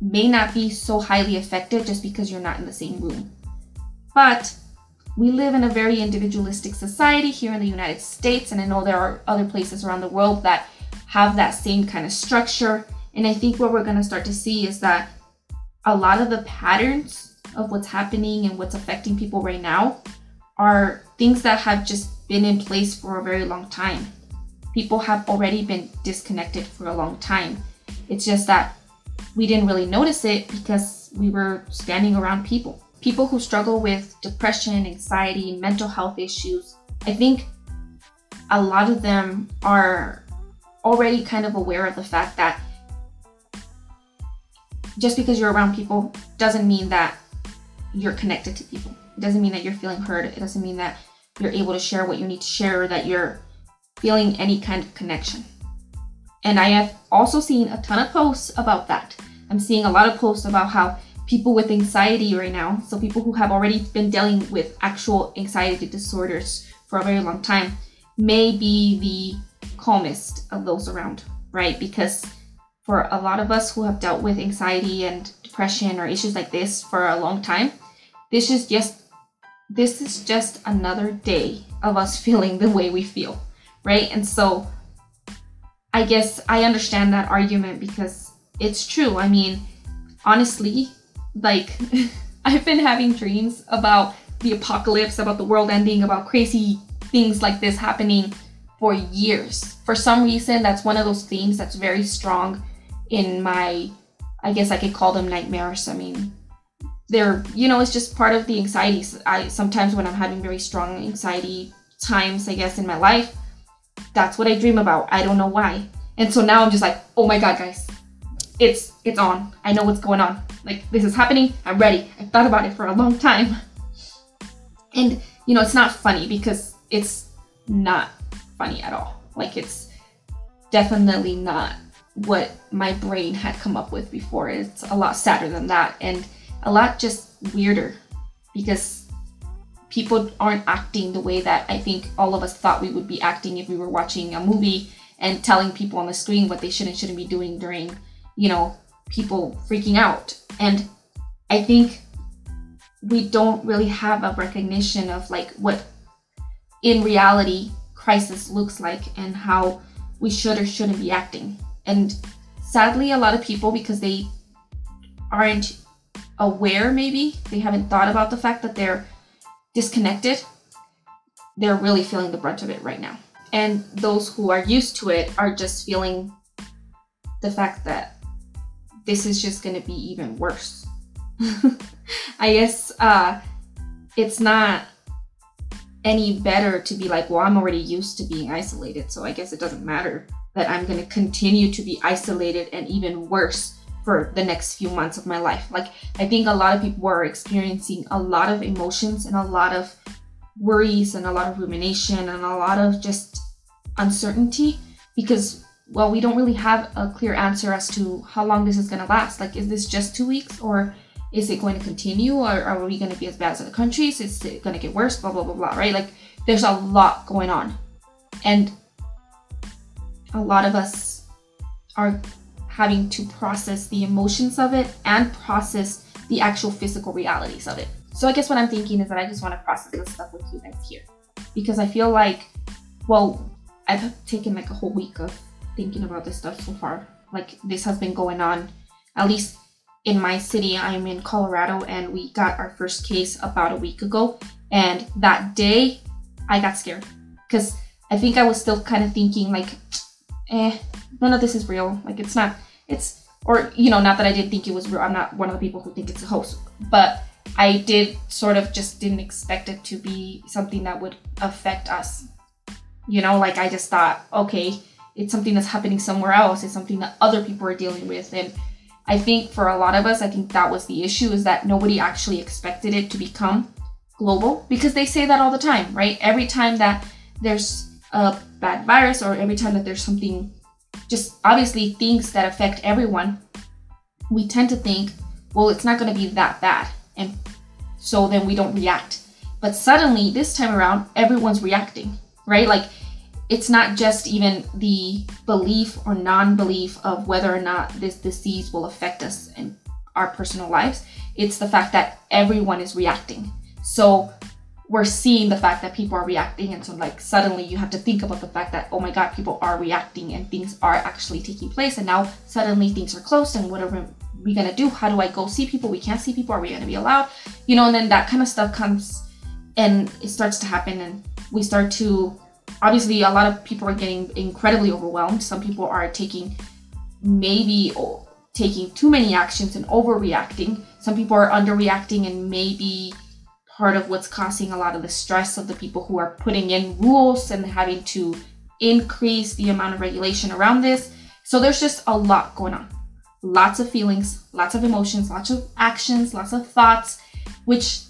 may 0.01 0.29
not 0.29 0.55
be 0.55 0.71
so 0.71 1.01
highly 1.01 1.37
effective 1.37 1.85
just 1.85 2.03
because 2.03 2.31
you're 2.31 2.41
not 2.41 2.61
in 2.61 2.65
the 2.65 2.73
same 2.73 3.01
room. 3.01 3.33
But 4.15 4.55
we 5.19 5.33
live 5.33 5.55
in 5.55 5.65
a 5.65 5.69
very 5.69 6.01
individualistic 6.01 6.77
society 6.77 7.33
here 7.33 7.53
in 7.53 7.61
the 7.61 7.67
United 7.67 8.01
States, 8.01 8.53
and 8.53 8.61
I 8.61 8.67
know 8.67 8.85
there 8.85 8.97
are 8.97 9.21
other 9.27 9.45
places 9.45 9.85
around 9.85 10.01
the 10.01 10.09
world 10.09 10.45
that 10.45 10.69
have 11.09 11.35
that 11.37 11.51
same 11.51 11.87
kind 11.87 12.06
of 12.06 12.12
structure. 12.12 12.87
And 13.15 13.27
I 13.27 13.35
think 13.35 13.59
what 13.59 13.73
we're 13.73 13.85
going 13.85 13.97
to 13.97 14.05
start 14.05 14.25
to 14.27 14.35
see 14.35 14.67
is 14.67 14.79
that 14.81 15.11
a 15.85 15.97
lot 15.97 16.21
of 16.21 16.31
the 16.31 16.43
patterns 16.43 17.34
of 17.57 17.71
what's 17.71 17.87
happening 17.87 18.47
and 18.47 18.59
what's 18.59 18.75
affecting 18.75 19.19
people 19.19 19.43
right 19.43 19.61
now 19.61 20.03
are 20.57 21.03
things 21.19 21.43
that 21.43 21.59
have 21.61 21.87
just 21.87 22.27
been 22.29 22.45
in 22.45 22.59
place 22.59 22.99
for 22.99 23.19
a 23.19 23.23
very 23.23 23.45
long 23.45 23.69
time. 23.69 24.07
People 24.73 24.99
have 24.99 25.29
already 25.29 25.65
been 25.65 25.89
disconnected 26.03 26.67
for 26.67 26.89
a 26.89 26.95
long 26.95 27.19
time. 27.19 27.57
It's 28.09 28.25
just 28.25 28.47
that 28.47 28.77
we 29.37 29.47
didn't 29.47 29.67
really 29.67 29.87
notice 29.87 30.25
it 30.25 30.49
because 30.49 31.11
we 31.17 31.31
were 31.31 31.65
standing 31.71 32.17
around 32.17 32.47
people. 32.47 32.83
People 33.01 33.27
who 33.27 33.39
struggle 33.39 33.81
with 33.81 34.15
depression, 34.23 34.87
anxiety, 34.87 35.57
mental 35.57 35.89
health 35.89 36.19
issues. 36.19 36.77
I 37.07 37.13
think 37.13 37.47
a 38.51 38.61
lot 38.61 38.91
of 38.91 39.03
them 39.03 39.49
are 39.63 40.25
already 40.85 41.25
kind 41.25 41.47
of 41.47 41.55
aware 41.55 41.87
of 41.87 41.95
the 41.95 42.05
fact 42.05 42.37
that 42.37 42.61
just 44.99 45.17
because 45.17 45.41
you're 45.41 45.53
around 45.53 45.75
people 45.75 46.13
doesn't 46.39 46.67
mean 46.67 46.89
that 46.89 47.17
you're 47.94 48.12
connected 48.12 48.56
to 48.56 48.65
people. 48.65 48.94
It 49.16 49.21
doesn't 49.21 49.41
mean 49.41 49.53
that 49.53 49.62
you're 49.62 49.75
feeling 49.75 50.02
heard. 50.02 50.25
It 50.25 50.38
doesn't 50.38 50.62
mean 50.62 50.76
that 50.76 50.99
you're 51.38 51.52
able 51.52 51.73
to 51.73 51.79
share 51.79 52.05
what 52.05 52.19
you 52.19 52.26
need 52.26 52.41
to 52.41 52.46
share 52.46 52.82
or 52.82 52.88
that 52.88 53.06
you're 53.06 53.41
feeling 53.99 54.37
any 54.38 54.61
kind 54.61 54.82
of 54.82 54.94
connection. 54.94 55.44
And 56.44 56.61
I 56.61 56.69
have 56.69 56.94
also 57.11 57.41
seen 57.41 57.69
a 57.69 57.81
ton 57.82 58.05
of 58.05 58.12
posts 58.12 58.50
about 58.58 58.88
that. 58.88 59.17
I'm 59.50 59.61
seeing 59.61 59.85
a 59.85 59.91
lot 59.91 60.08
of 60.08 60.19
posts 60.19 60.44
about 60.44 60.70
how 60.70 60.99
people 61.26 61.55
with 61.55 61.70
anxiety 61.70 62.35
right 62.35 62.52
now, 62.52 62.82
so 62.87 62.99
people 62.99 63.23
who 63.23 63.32
have 63.32 63.50
already 63.50 63.81
been 63.94 64.11
dealing 64.11 64.49
with 64.50 64.76
actual 64.82 65.32
anxiety 65.37 65.87
disorders 65.87 66.69
for 66.87 66.99
a 66.99 67.05
very 67.05 67.20
long 67.20 67.40
time, 67.40 67.73
may 68.19 68.56
be 68.56 68.99
the 69.00 69.75
calmest 69.76 70.47
of 70.52 70.64
those 70.64 70.88
around, 70.88 71.25
right? 71.50 71.79
Because 71.81 72.26
for 72.82 73.08
a 73.11 73.20
lot 73.20 73.40
of 73.40 73.50
us 73.50 73.75
who 73.75 73.82
have 73.85 73.99
dealt 74.00 74.23
with 74.23 74.38
anxiety 74.38 75.06
and 75.06 75.32
depression 75.43 75.99
or 75.99 76.06
issues 76.06 76.35
like 76.35 76.50
this 76.50 76.82
for 76.82 77.08
a 77.08 77.17
long 77.17 77.40
time, 77.40 77.73
this 78.31 78.50
is 78.50 78.67
just 78.67 79.03
this 79.71 80.00
is 80.00 80.25
just 80.25 80.61
another 80.67 81.12
day 81.12 81.65
of 81.82 81.97
us 81.97 82.21
feeling 82.25 82.59
the 82.59 82.71
way 82.71 82.91
we 82.91 83.03
feel, 83.03 83.41
right? 83.85 84.11
And 84.12 84.26
so 84.26 84.67
I 85.93 86.05
guess 86.05 86.41
I 86.49 86.65
understand 86.65 87.12
that 87.12 87.31
argument 87.31 87.81
because 87.81 88.32
it's 88.61 88.87
true. 88.87 89.19
I 89.19 89.29
mean, 89.29 89.61
honestly, 90.25 90.88
like 91.35 91.71
I've 92.44 92.65
been 92.65 92.81
having 92.81 93.12
dreams 93.12 93.65
about 93.69 94.15
the 94.41 94.53
apocalypse, 94.53 95.19
about 95.19 95.38
the 95.38 95.44
world 95.44 95.71
ending, 95.71 96.03
about 96.03 96.26
crazy 96.26 96.79
things 97.00 97.43
like 97.43 97.61
this 97.61 97.76
happening 97.76 98.32
for 98.79 98.93
years. 98.93 99.76
For 99.85 99.94
some 99.94 100.25
reason, 100.25 100.62
that's 100.62 100.85
one 100.85 100.97
of 100.97 101.05
those 101.05 101.25
themes 101.25 101.56
that's 101.56 101.75
very 101.75 102.03
strong 102.03 102.62
in 103.11 103.43
my, 103.43 103.91
I 104.43 104.53
guess 104.53 104.71
I 104.71 104.76
could 104.76 104.93
call 104.93 105.12
them 105.12 105.29
nightmares. 105.29 105.88
I 105.88 105.94
mean, 105.94 106.32
they're, 107.09 107.45
you 107.55 107.69
know, 107.69 107.81
it's 107.81 107.93
just 107.93 108.17
part 108.17 108.35
of 108.35 108.47
the 108.47 108.59
anxieties. 108.59 109.21
I 109.27 109.49
sometimes 109.49 109.95
when 109.95 110.06
I'm 110.06 110.15
having 110.15 110.43
very 110.43 110.59
strong 110.59 110.97
anxiety 110.97 111.73
times, 112.01 112.49
I 112.49 112.55
guess, 112.55 112.79
in 112.79 112.87
my 112.87 112.97
life, 112.97 113.37
that's 114.15 114.39
what 114.39 114.49
I 114.49 114.59
dream 114.59 114.79
about. 114.79 115.09
I 115.12 115.23
don't 115.23 115.39
know 115.39 115.47
why. 115.47 115.87
And 116.17 116.33
so 116.33 116.45
now 116.45 116.65
I'm 116.65 116.71
just 116.71 116.83
like, 116.83 116.99
oh 117.17 117.27
my 117.27 117.39
god, 117.39 117.59
guys, 117.59 117.87
it's 118.59 118.93
it's 119.05 119.19
on. 119.19 119.53
I 119.65 119.73
know 119.73 119.85
what's 119.85 120.01
going 120.01 120.21
on. 120.21 120.43
Like 120.65 120.89
this 120.91 121.05
is 121.05 121.15
happening. 121.15 121.53
I'm 121.65 121.79
ready. 121.79 122.11
I've 122.19 122.31
thought 122.31 122.47
about 122.47 122.65
it 122.65 122.73
for 122.75 122.87
a 122.87 122.95
long 122.95 123.19
time. 123.19 123.57
And 124.97 125.21
you 125.47 125.57
know, 125.57 125.61
it's 125.61 125.75
not 125.75 125.91
funny 125.91 126.29
because 126.29 126.77
it's 126.89 127.31
not 127.67 128.11
funny 128.57 128.81
at 128.81 128.93
all. 128.93 129.21
Like 129.35 129.57
it's 129.57 129.91
definitely 130.71 131.35
not 131.35 131.75
what 132.15 132.53
my 132.71 132.93
brain 132.93 133.35
had 133.35 133.57
come 133.57 133.77
up 133.77 133.91
with 133.91 134.09
before. 134.12 134.49
It's 134.50 134.85
a 134.85 134.95
lot 134.95 135.17
sadder 135.17 135.49
than 135.49 135.67
that 135.67 135.97
and 136.00 136.25
a 136.64 136.72
lot 136.72 136.99
just 136.99 137.31
weirder 137.55 137.94
because 138.55 139.06
people 139.90 140.31
aren't 140.40 140.66
acting 140.66 141.12
the 141.12 141.20
way 141.20 141.40
that 141.40 141.66
I 141.69 141.78
think 141.78 142.08
all 142.19 142.34
of 142.34 142.43
us 142.43 142.56
thought 142.56 142.82
we 142.82 142.90
would 142.90 143.06
be 143.06 143.20
acting 143.20 143.58
if 143.58 143.69
we 143.69 143.76
were 143.76 143.88
watching 143.88 144.34
a 144.34 144.40
movie 144.40 144.90
and 145.19 145.44
telling 145.44 145.70
people 145.70 145.99
on 145.99 146.06
the 146.06 146.14
screen 146.14 146.49
what 146.49 146.61
they 146.61 146.70
should 146.70 146.88
and 146.88 146.96
shouldn't 146.96 147.16
be 147.16 147.26
doing 147.26 147.58
during, 147.58 147.96
you 148.37 148.49
know, 148.49 148.76
people 149.08 149.61
freaking 149.69 149.96
out. 149.96 150.37
And 150.58 150.88
I 151.50 151.62
think 151.62 152.00
we 153.02 153.28
don't 153.28 153.64
really 153.64 153.88
have 153.88 154.25
a 154.25 154.34
recognition 154.37 155.11
of 155.11 155.31
like 155.31 155.50
what 155.52 155.84
in 156.82 157.05
reality 157.05 157.70
crisis 157.94 158.50
looks 158.50 158.81
like 158.81 159.02
and 159.16 159.37
how 159.37 159.81
we 160.20 160.31
should 160.31 160.58
or 160.58 160.66
shouldn't 160.66 160.99
be 160.99 161.11
acting. 161.11 161.56
And 161.87 162.14
sadly, 162.62 163.12
a 163.12 163.19
lot 163.19 163.34
of 163.34 163.43
people, 163.43 163.70
because 163.70 164.00
they 164.00 164.26
aren't 165.31 165.84
aware, 166.39 166.93
maybe 166.93 167.37
they 167.51 167.59
haven't 167.59 167.89
thought 167.89 168.09
about 168.09 168.31
the 168.31 168.37
fact 168.37 168.63
that 168.63 168.75
they're 168.75 169.07
disconnected, 169.75 170.43
they're 171.57 171.77
really 171.77 172.03
feeling 172.03 172.33
the 172.33 172.39
brunt 172.39 172.63
of 172.63 172.71
it 172.71 172.83
right 172.83 173.01
now. 173.01 173.19
And 173.53 173.85
those 173.95 174.35
who 174.35 174.51
are 174.51 174.65
used 174.65 174.97
to 174.97 175.11
it 175.11 175.33
are 175.39 175.55
just 175.55 175.87
feeling 175.87 176.33
the 177.43 177.51
fact 177.51 177.85
that 177.85 178.17
this 179.05 179.27
is 179.27 179.41
just 179.41 179.63
going 179.63 179.81
to 179.81 179.87
be 179.87 179.93
even 179.93 180.37
worse. 180.37 180.87
I 182.41 182.55
guess 182.55 182.93
uh, 182.99 183.41
it's 184.17 184.41
not 184.41 184.87
any 186.05 186.41
better 186.41 186.81
to 186.81 186.95
be 186.95 187.09
like, 187.09 187.31
well, 187.31 187.41
I'm 187.41 187.57
already 187.57 187.79
used 187.79 188.19
to 188.19 188.25
being 188.25 188.51
isolated, 188.51 189.11
so 189.11 189.25
I 189.25 189.33
guess 189.33 189.53
it 189.53 189.61
doesn't 189.61 189.85
matter 189.85 190.27
that 190.55 190.69
I'm 190.69 190.87
going 190.87 191.01
to 191.01 191.07
continue 191.07 191.73
to 191.73 191.83
be 191.83 192.01
isolated 192.03 192.69
and 192.73 192.89
even 192.89 193.29
worse 193.29 193.79
for 194.05 194.31
the 194.35 194.45
next 194.45 194.77
few 194.77 194.91
months 194.91 195.17
of 195.17 195.27
my 195.27 195.39
life. 195.39 195.71
Like, 195.71 195.89
I 196.19 196.29
think 196.29 196.47
a 196.47 196.55
lot 196.55 196.77
of 196.77 196.83
people 196.83 197.09
are 197.09 197.25
experiencing 197.25 198.05
a 198.11 198.21
lot 198.21 198.53
of 198.53 198.62
emotions 198.62 199.27
and 199.27 199.35
a 199.35 199.43
lot 199.43 199.75
of 199.75 199.95
worries 200.61 201.15
and 201.15 201.27
a 201.27 201.33
lot 201.33 201.51
of 201.51 201.59
rumination 201.59 202.29
and 202.29 202.45
a 202.45 202.56
lot 202.56 202.79
of 202.79 203.01
just 203.01 203.39
uncertainty 203.99 204.79
because, 205.17 205.65
well, 205.91 206.11
we 206.11 206.21
don't 206.21 206.37
really 206.37 206.53
have 206.53 206.91
a 206.97 207.11
clear 207.17 207.35
answer 207.35 207.73
as 207.73 207.89
to 207.89 208.23
how 208.23 208.45
long 208.45 208.65
this 208.65 208.77
is 208.77 208.89
going 208.89 209.01
to 209.01 209.09
last. 209.09 209.41
Like, 209.41 209.56
is 209.56 209.69
this 209.69 209.87
just 209.87 210.15
two 210.15 210.27
weeks 210.27 210.61
or 210.61 210.95
is 211.33 211.50
it 211.50 211.61
going 211.61 211.79
to 211.79 211.85
continue 211.85 212.35
or 212.35 212.49
are 212.49 212.85
we 212.85 212.99
going 212.99 213.11
to 213.11 213.19
be 213.19 213.27
as 213.27 213.37
bad 213.37 213.53
as 213.53 213.61
other 213.62 213.71
countries? 213.71 214.21
Is 214.21 214.45
it 214.45 214.62
going 214.62 214.75
to 214.75 214.81
get 214.81 214.95
worse? 214.95 215.21
Blah, 215.21 215.33
blah, 215.33 215.43
blah, 215.43 215.55
blah, 215.55 215.77
right? 215.77 215.95
Like 215.95 216.09
there's 216.47 216.62
a 216.62 216.73
lot 216.73 217.27
going 217.27 217.50
on. 217.50 217.77
And 218.45 218.71
a 220.35 220.41
lot 220.41 220.65
of 220.65 220.75
us 220.75 221.27
are 221.97 222.21
having 222.75 223.09
to 223.09 223.25
process 223.29 223.87
the 223.87 224.03
emotions 224.03 224.59
of 224.59 224.75
it 224.75 224.93
and 225.05 225.32
process 225.32 226.11
the 226.29 226.41
actual 226.41 226.73
physical 226.73 227.12
realities 227.12 227.69
of 227.69 227.79
it. 227.79 227.87
So 228.15 228.26
I 228.26 228.32
guess 228.32 228.49
what 228.49 228.59
I'm 228.59 228.69
thinking 228.69 229.00
is 229.00 229.09
that 229.09 229.19
I 229.19 229.26
just 229.26 229.43
want 229.43 229.55
to 229.55 229.61
process 229.65 229.93
this 229.93 230.12
stuff 230.12 230.32
with 230.32 230.43
you 230.53 230.59
guys 230.59 230.75
here 230.88 231.03
because 231.55 231.79
I 231.79 231.87
feel 231.87 232.11
like, 232.11 232.47
well, 233.06 233.49
I've 233.87 234.12
taken 234.26 234.55
like 234.55 234.71
a 234.71 234.75
whole 234.75 234.93
week 234.93 235.21
of 235.21 235.38
thinking 235.76 236.03
about 236.03 236.25
this 236.25 236.37
stuff 236.37 236.61
so 236.61 236.73
far. 236.73 237.06
Like 237.32 237.61
this 237.62 237.85
has 237.85 237.99
been 237.99 238.12
going 238.12 238.41
on 238.41 238.69
at 239.17 239.29
least 239.29 239.59
in 240.05 240.21
my 240.21 240.38
city, 240.38 240.76
I'm 240.76 241.06
in 241.06 241.23
Colorado, 241.23 241.85
and 241.85 242.12
we 242.12 242.32
got 242.32 242.59
our 242.59 242.71
first 242.76 243.09
case 243.09 243.38
about 243.43 243.73
a 243.73 243.76
week 243.76 244.03
ago. 244.03 244.38
And 244.71 245.06
that 245.17 245.55
day, 245.55 246.00
I 246.49 246.61
got 246.61 246.76
scared 246.76 247.06
because 247.49 247.76
I 248.11 248.19
think 248.19 248.37
I 248.37 248.43
was 248.43 248.61
still 248.61 248.82
kind 248.82 249.03
of 249.03 249.15
thinking, 249.15 249.50
like, 249.50 249.69
eh, 250.50 250.79
none 251.20 251.32
of 251.32 251.41
this 251.41 251.55
is 251.55 251.69
real. 251.69 252.00
Like, 252.05 252.20
it's 252.20 252.35
not, 252.35 252.56
it's, 252.88 253.26
or, 253.44 253.73
you 253.76 253.91
know, 253.91 254.00
not 254.00 254.17
that 254.19 254.26
I 254.26 254.32
didn't 254.32 254.50
think 254.50 254.67
it 254.67 254.75
was 254.75 254.88
real. 254.88 255.00
I'm 255.00 255.12
not 255.12 255.35
one 255.35 255.49
of 255.49 255.55
the 255.55 255.61
people 255.61 255.81
who 255.81 255.93
think 255.93 256.11
it's 256.11 256.23
a 256.23 256.26
hoax, 256.26 256.56
but 256.91 257.23
I 257.56 257.79
did 257.79 258.17
sort 258.29 258.56
of 258.56 258.73
just 258.73 259.00
didn't 259.00 259.20
expect 259.20 259.69
it 259.69 259.85
to 259.85 259.96
be 259.96 260.43
something 260.46 260.85
that 260.85 261.00
would 261.00 261.17
affect 261.43 261.91
us. 261.91 262.25
You 263.06 263.20
know, 263.23 263.38
like, 263.38 263.58
I 263.58 263.69
just 263.69 263.91
thought, 263.91 264.25
okay, 264.32 264.81
it's 265.14 265.32
something 265.32 265.55
that's 265.55 265.67
happening 265.67 265.99
somewhere 265.99 266.32
else. 266.32 266.64
It's 266.64 266.73
something 266.73 267.00
that 267.00 267.17
other 267.20 267.44
people 267.44 267.69
are 267.69 267.75
dealing 267.75 268.08
with. 268.08 268.32
And, 268.32 268.52
I 269.06 269.19
think 269.19 269.50
for 269.50 269.69
a 269.69 269.76
lot 269.76 269.94
of 269.94 270.06
us, 270.06 270.23
I 270.23 270.29
think 270.29 270.52
that 270.52 270.70
was 270.70 270.87
the 270.87 271.02
issue 271.02 271.31
is 271.31 271.44
that 271.44 271.67
nobody 271.67 272.00
actually 272.00 272.40
expected 272.40 272.94
it 272.94 273.11
to 273.11 273.19
become 273.19 273.73
global 274.17 274.64
because 274.69 274.94
they 274.94 275.06
say 275.06 275.26
that 275.26 275.40
all 275.40 275.50
the 275.50 275.58
time, 275.58 275.94
right? 275.94 276.17
Every 276.20 276.47
time 276.47 276.79
that 276.79 277.06
there's 277.43 277.90
a 278.12 278.38
bad 278.64 278.87
virus 278.87 279.22
or 279.22 279.34
every 279.34 279.56
time 279.56 279.75
that 279.75 279.84
there's 279.84 280.02
something, 280.02 280.50
just 281.08 281.37
obviously 281.44 281.93
things 281.93 282.32
that 282.32 282.49
affect 282.49 282.81
everyone, 282.82 283.38
we 284.31 284.49
tend 284.49 284.70
to 284.70 284.76
think, 284.76 285.11
well, 285.52 285.69
it's 285.69 285.84
not 285.84 285.99
going 285.99 286.11
to 286.11 286.19
be 286.19 286.28
that 286.28 286.62
bad. 286.62 286.88
And 287.19 287.34
so 287.99 288.26
then 288.26 288.46
we 288.46 288.55
don't 288.55 288.75
react. 288.75 289.20
But 289.61 289.76
suddenly, 289.76 290.31
this 290.31 290.56
time 290.56 290.75
around, 290.75 291.06
everyone's 291.14 291.62
reacting, 291.62 292.16
right? 292.46 292.66
Like 292.66 292.84
it's 293.50 293.69
not 293.69 293.96
just 293.96 294.26
even 294.26 294.64
the 294.75 295.26
belief 295.44 295.99
or 296.06 296.14
non 296.14 296.56
belief 296.56 296.99
of 297.05 297.28
whether 297.28 297.55
or 297.55 297.61
not 297.61 297.90
this 298.00 298.16
disease 298.16 298.72
will 298.72 298.87
affect 298.87 299.22
us 299.22 299.52
in 299.58 299.76
our 300.16 300.28
personal 300.28 300.70
lives. 300.70 301.05
It's 301.37 301.58
the 301.58 301.69
fact 301.69 301.93
that 301.93 302.20
everyone 302.31 302.81
is 302.81 302.96
reacting. 302.96 303.52
So 303.82 304.32
we're 304.89 305.05
seeing 305.05 305.49
the 305.49 305.57
fact 305.57 305.83
that 305.83 305.95
people 305.95 306.19
are 306.19 306.26
reacting. 306.26 306.75
And 306.75 306.85
so, 306.85 306.95
like, 306.95 307.21
suddenly 307.21 307.64
you 307.64 307.76
have 307.79 307.91
to 307.91 307.99
think 307.99 308.23
about 308.23 308.41
the 308.41 308.49
fact 308.49 308.73
that, 308.73 308.88
oh 308.93 309.00
my 309.00 309.11
God, 309.11 309.31
people 309.31 309.59
are 309.62 309.79
reacting 309.79 310.35
and 310.35 310.50
things 310.50 310.79
are 310.83 310.95
actually 310.95 311.41
taking 311.41 311.71
place. 311.71 311.97
And 311.97 312.07
now 312.07 312.31
suddenly 312.47 312.91
things 312.91 313.17
are 313.17 313.21
closed. 313.21 313.57
And 313.57 313.71
what 313.71 313.81
are 313.81 314.07
we 314.43 314.55
to 314.55 314.73
do? 314.75 314.88
How 314.91 315.09
do 315.09 315.21
I 315.21 315.29
go 315.29 315.47
see 315.47 315.67
people? 315.67 315.88
We 315.88 316.00
can't 316.00 316.21
see 316.21 316.35
people. 316.35 316.55
Are 316.55 316.61
we 316.61 316.69
to 316.69 316.87
be 316.87 316.97
allowed? 316.97 317.29
You 317.67 317.76
know, 317.76 317.87
and 317.87 317.95
then 317.95 318.09
that 318.11 318.29
kind 318.29 318.43
of 318.43 318.49
stuff 318.49 318.75
comes 318.75 319.23
and 319.76 320.12
it 320.23 320.29
starts 320.29 320.59
to 320.59 320.67
happen. 320.67 321.00
And 321.00 321.25
we 321.50 321.62
start 321.62 321.91
to 321.93 322.38
obviously 322.83 323.23
a 323.23 323.31
lot 323.31 323.47
of 323.47 323.64
people 323.64 323.88
are 323.88 323.95
getting 323.95 324.35
incredibly 324.37 324.91
overwhelmed 324.91 325.43
some 325.43 325.62
people 325.62 325.87
are 325.87 326.11
taking 326.11 326.57
maybe 327.23 327.93
taking 328.53 328.91
too 328.93 329.11
many 329.11 329.35
actions 329.35 329.76
and 329.76 329.87
overreacting 329.87 330.83
some 331.00 331.14
people 331.14 331.37
are 331.37 331.50
underreacting 331.50 332.26
and 332.26 332.49
maybe 332.50 333.12
part 333.76 333.97
of 333.97 334.09
what's 334.09 334.28
causing 334.28 334.73
a 334.73 334.76
lot 334.76 334.95
of 334.95 335.02
the 335.02 335.09
stress 335.09 335.59
of 335.59 335.66
the 335.66 335.75
people 335.75 336.04
who 336.04 336.19
are 336.19 336.37
putting 336.38 336.71
in 336.71 336.99
rules 336.99 337.50
and 337.50 337.64
having 337.66 338.02
to 338.04 338.35
increase 338.81 339.54
the 339.54 339.71
amount 339.71 339.95
of 339.95 340.00
regulation 340.00 340.52
around 340.52 340.81
this. 340.81 341.14
So 341.43 341.61
there's 341.61 341.81
just 341.81 342.02
a 342.07 342.16
lot 342.16 342.54
going 342.54 342.75
on. 342.75 342.88
Lots 343.43 343.81
of 343.81 343.90
feelings 343.90 344.45
lots 344.54 344.75
of 344.75 344.85
emotions 344.85 345.31
lots 345.31 345.50
of 345.50 345.69
actions 345.76 346.33
lots 346.33 346.52
of 346.52 346.66
thoughts 346.66 347.21
which 347.66 348.04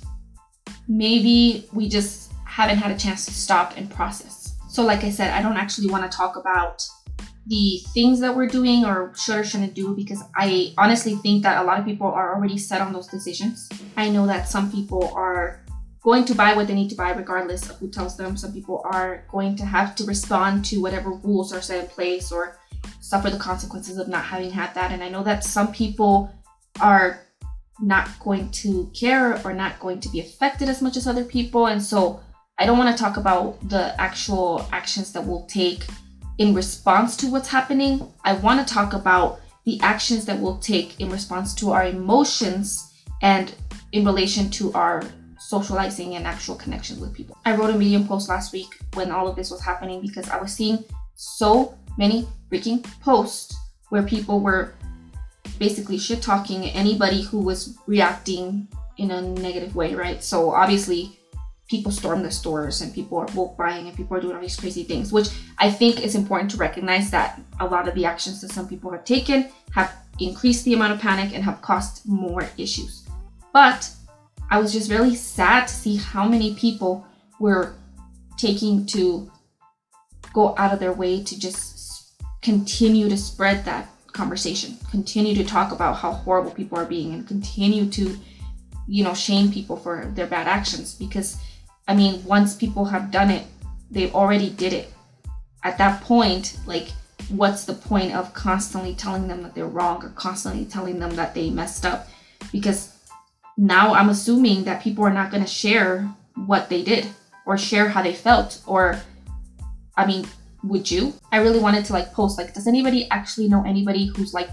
maybe 0.89 1.67
we 1.73 1.89
just 1.89 2.33
haven't 2.45 2.79
had 2.79 2.93
a 2.93 2.99
chance 2.99 3.25
to 3.27 3.33
stop 3.33 3.77
and 3.77 3.91
process. 3.91 4.55
So, 4.69 4.83
like 4.83 5.05
I 5.05 5.11
said, 5.11 5.33
I 5.33 5.43
don't 5.43 5.57
actually 5.57 5.89
want 5.89 6.11
to 6.11 6.17
talk 6.17 6.37
about 6.37 6.87
the 7.47 7.81
things 7.93 8.21
that 8.21 8.35
we're 8.35 8.47
doing 8.47 8.85
or 8.85 9.13
should 9.15 9.37
or 9.37 9.45
shouldn't 9.45 9.75
do 9.75 9.95
because 9.95 10.23
I 10.35 10.73
honestly 10.79 11.17
think 11.17 11.43
that 11.43 11.63
a 11.63 11.67
lot 11.67 11.79
of 11.79 11.85
people 11.85 12.07
are 12.07 12.35
already 12.35 12.57
set 12.57 12.81
on 12.81 12.93
those 12.93 13.07
decisions. 13.07 13.69
I 13.97 14.09
know 14.09 14.27
that 14.27 14.49
some 14.49 14.73
people 14.73 15.13
are 15.15 15.61
going 16.03 16.25
to 16.27 16.35
buy 16.35 16.55
what 16.55 16.67
they 16.67 16.75
need 16.75 16.91
to 16.91 16.95
buy 16.95 17.11
regardless 17.13 17.69
of 17.69 17.77
who 17.77 17.89
tells 17.89 18.17
them. 18.17 18.37
Some 18.37 18.53
people 18.53 18.83
are 18.85 19.25
going 19.31 19.57
to 19.57 19.65
have 19.65 19.95
to 19.97 20.05
respond 20.05 20.65
to 20.67 20.81
whatever 20.81 21.11
rules 21.11 21.53
are 21.53 21.61
set 21.61 21.85
in 21.85 21.91
place 21.91 22.33
or 22.33 22.59
suffer 23.01 23.31
the 23.31 23.39
consequences 23.39 23.99
of 23.99 24.09
not 24.09 24.25
having 24.25 24.51
had 24.51 24.75
that. 24.75 24.93
And 24.93 25.03
I 25.03 25.09
know 25.09 25.23
that 25.23 25.45
some 25.45 25.73
people 25.73 26.35
are 26.81 27.21
not 27.81 28.09
going 28.21 28.51
to 28.51 28.91
care 28.95 29.41
or 29.45 29.53
not 29.53 29.81
going 29.81 30.01
to 30.01 30.09
be 30.09 30.21
affected 30.21 30.69
as 30.69 30.81
much 30.81 30.97
as 30.97 31.07
other 31.07 31.25
people. 31.25 31.67
And 31.67 31.83
so 31.83 32.21
I 32.59 32.67
don't 32.67 32.79
want 32.79 32.97
to 32.97 33.03
talk 33.03 33.17
about 33.17 33.69
the 33.69 34.01
actual 34.01 34.67
actions 34.73 35.13
that 35.13 35.25
we'll 35.25 35.47
take 35.47 35.85
in 36.39 36.55
response 36.55 37.17
to 37.19 37.29
what's 37.29 37.49
happening. 37.49 38.13
I 38.25 38.35
want 38.35 38.67
to 38.67 38.75
talk 38.75 38.93
about 38.93 39.41
the 39.65 39.81
actions 39.81 40.25
that 40.27 40.39
we'll 40.39 40.59
take 40.59 41.01
in 41.01 41.11
response 41.11 41.55
to 41.55 41.73
our 41.73 41.87
emotions 41.87 42.93
and 43.23 43.55
in 43.93 44.05
relation 44.05 44.51
to 44.51 44.73
our 44.75 45.03
socializing 45.39 46.17
and 46.17 46.27
actual 46.27 46.55
connections 46.55 47.01
with 47.01 47.13
people. 47.13 47.37
I 47.45 47.55
wrote 47.55 47.71
a 47.71 47.79
Medium 47.79 48.07
post 48.07 48.29
last 48.29 48.53
week 48.53 48.69
when 48.95 49.11
all 49.11 49.29
of 49.29 49.37
this 49.37 49.51
was 49.51 49.63
happening 49.63 50.01
because 50.01 50.29
I 50.29 50.41
was 50.41 50.53
seeing 50.53 50.85
so 51.15 51.79
many 51.97 52.27
freaking 52.51 52.83
posts 53.01 53.57
where 53.91 54.03
people 54.03 54.41
were 54.41 54.75
basically 55.59 55.99
shit 55.99 56.23
talking 56.23 56.65
anybody 56.71 57.23
who 57.23 57.39
was 57.39 57.79
reacting 57.87 58.67
in 58.97 59.11
a 59.11 59.21
negative 59.21 59.77
way, 59.77 59.95
right? 59.95 60.23
So 60.23 60.51
obviously 60.51 61.19
people 61.69 61.91
storm 61.91 62.23
the 62.23 62.31
stores 62.31 62.81
and 62.81 62.95
people 62.95 63.19
are 63.19 63.29
woke 63.35 63.57
buying 63.57 63.87
and 63.87 63.97
people 63.97 64.17
are 64.17 64.21
doing 64.21 64.37
all 64.37 64.43
these 64.43 64.57
crazy 64.57 64.85
things, 64.85 65.13
which 65.13 65.29
I 65.59 65.71
think 65.71 66.03
is 66.03 66.15
important 66.15 66.51
to 66.53 66.57
recognize 66.57 67.11
that 67.11 67.41
a 67.61 67.67
lot 67.67 67.89
of 67.89 67.95
the 67.95 68.05
actions 68.05 68.41
that 68.43 68.51
some 68.51 68.69
people 68.69 68.91
have 68.91 69.05
taken 69.05 69.49
have 69.73 69.93
increased 70.21 70.65
the 70.65 70.75
amount 70.75 70.93
of 70.93 71.01
panic 71.01 71.35
and 71.35 71.43
have 71.43 71.63
caused 71.63 72.07
more 72.07 72.49
issues. 72.59 73.07
But 73.53 73.91
I 74.51 74.59
was 74.59 74.73
just 74.73 74.91
really 74.91 75.15
sad 75.15 75.69
to 75.69 75.75
see 75.75 75.97
how 75.97 76.29
many 76.29 76.55
people 76.55 77.07
were 77.41 77.75
taking 78.37 78.85
to 78.87 79.31
go 80.33 80.55
out 80.59 80.73
of 80.73 80.81
their 80.81 80.93
way 80.93 81.23
to 81.23 81.39
just 81.39 82.13
continue 82.43 83.09
to 83.09 83.17
spread 83.17 83.65
that 83.65 83.89
conversation, 84.13 84.77
continue 84.91 85.35
to 85.35 85.45
talk 85.45 85.73
about 85.73 85.97
how 85.97 86.13
horrible 86.13 86.51
people 86.51 86.79
are 86.79 86.85
being, 86.85 87.15
and 87.15 87.27
continue 87.27 87.89
to, 87.91 88.17
you 88.87 89.03
know, 89.03 89.15
shame 89.15 89.51
people 89.51 89.77
for 89.77 90.07
their 90.15 90.27
bad 90.27 90.47
actions. 90.47 90.95
Because, 90.95 91.39
I 91.87 91.95
mean, 91.95 92.25
once 92.25 92.57
people 92.57 92.87
have 92.87 93.11
done 93.11 93.31
it, 93.31 93.47
they 93.91 94.11
already 94.11 94.51
did 94.51 94.73
it. 94.73 94.93
At 95.63 95.79
that 95.79 96.03
point, 96.03 96.59
like, 96.67 96.89
what's 97.29 97.65
the 97.65 97.75
point 97.75 98.15
of 98.15 98.35
constantly 98.35 98.95
telling 98.95 99.29
them 99.29 99.43
that 99.43 99.55
they're 99.55 99.67
wrong 99.67 100.05
or 100.05 100.11
constantly 100.11 100.65
telling 100.65 100.99
them 100.99 101.15
that 101.17 101.35
they 101.35 101.51
messed 101.51 101.87
up? 101.87 102.09
Because 102.53 102.95
now 103.57 103.95
I'm 103.95 104.09
assuming 104.09 104.65
that 104.65 104.83
people 104.83 105.05
are 105.05 105.13
not 105.13 105.31
going 105.31 105.43
to 105.43 105.49
share 105.49 106.09
what 106.35 106.69
they 106.69 106.83
did 106.83 107.07
or 107.47 107.57
share 107.57 107.89
how 107.89 108.03
they 108.03 108.15
felt 108.15 108.61
or 108.67 109.01
I 109.97 110.07
mean, 110.07 110.27
would 110.65 110.91
you? 110.91 111.15
I 111.31 111.39
really 111.39 111.61
wanted 111.61 111.85
to 111.87 111.93
like 111.93 112.13
post 112.13 112.39
like 112.39 112.53
does 112.55 112.67
anybody 112.67 113.09
actually 113.11 113.49
know 113.49 113.65
anybody 113.65 114.07
who's 114.07 114.35
like 114.35 114.49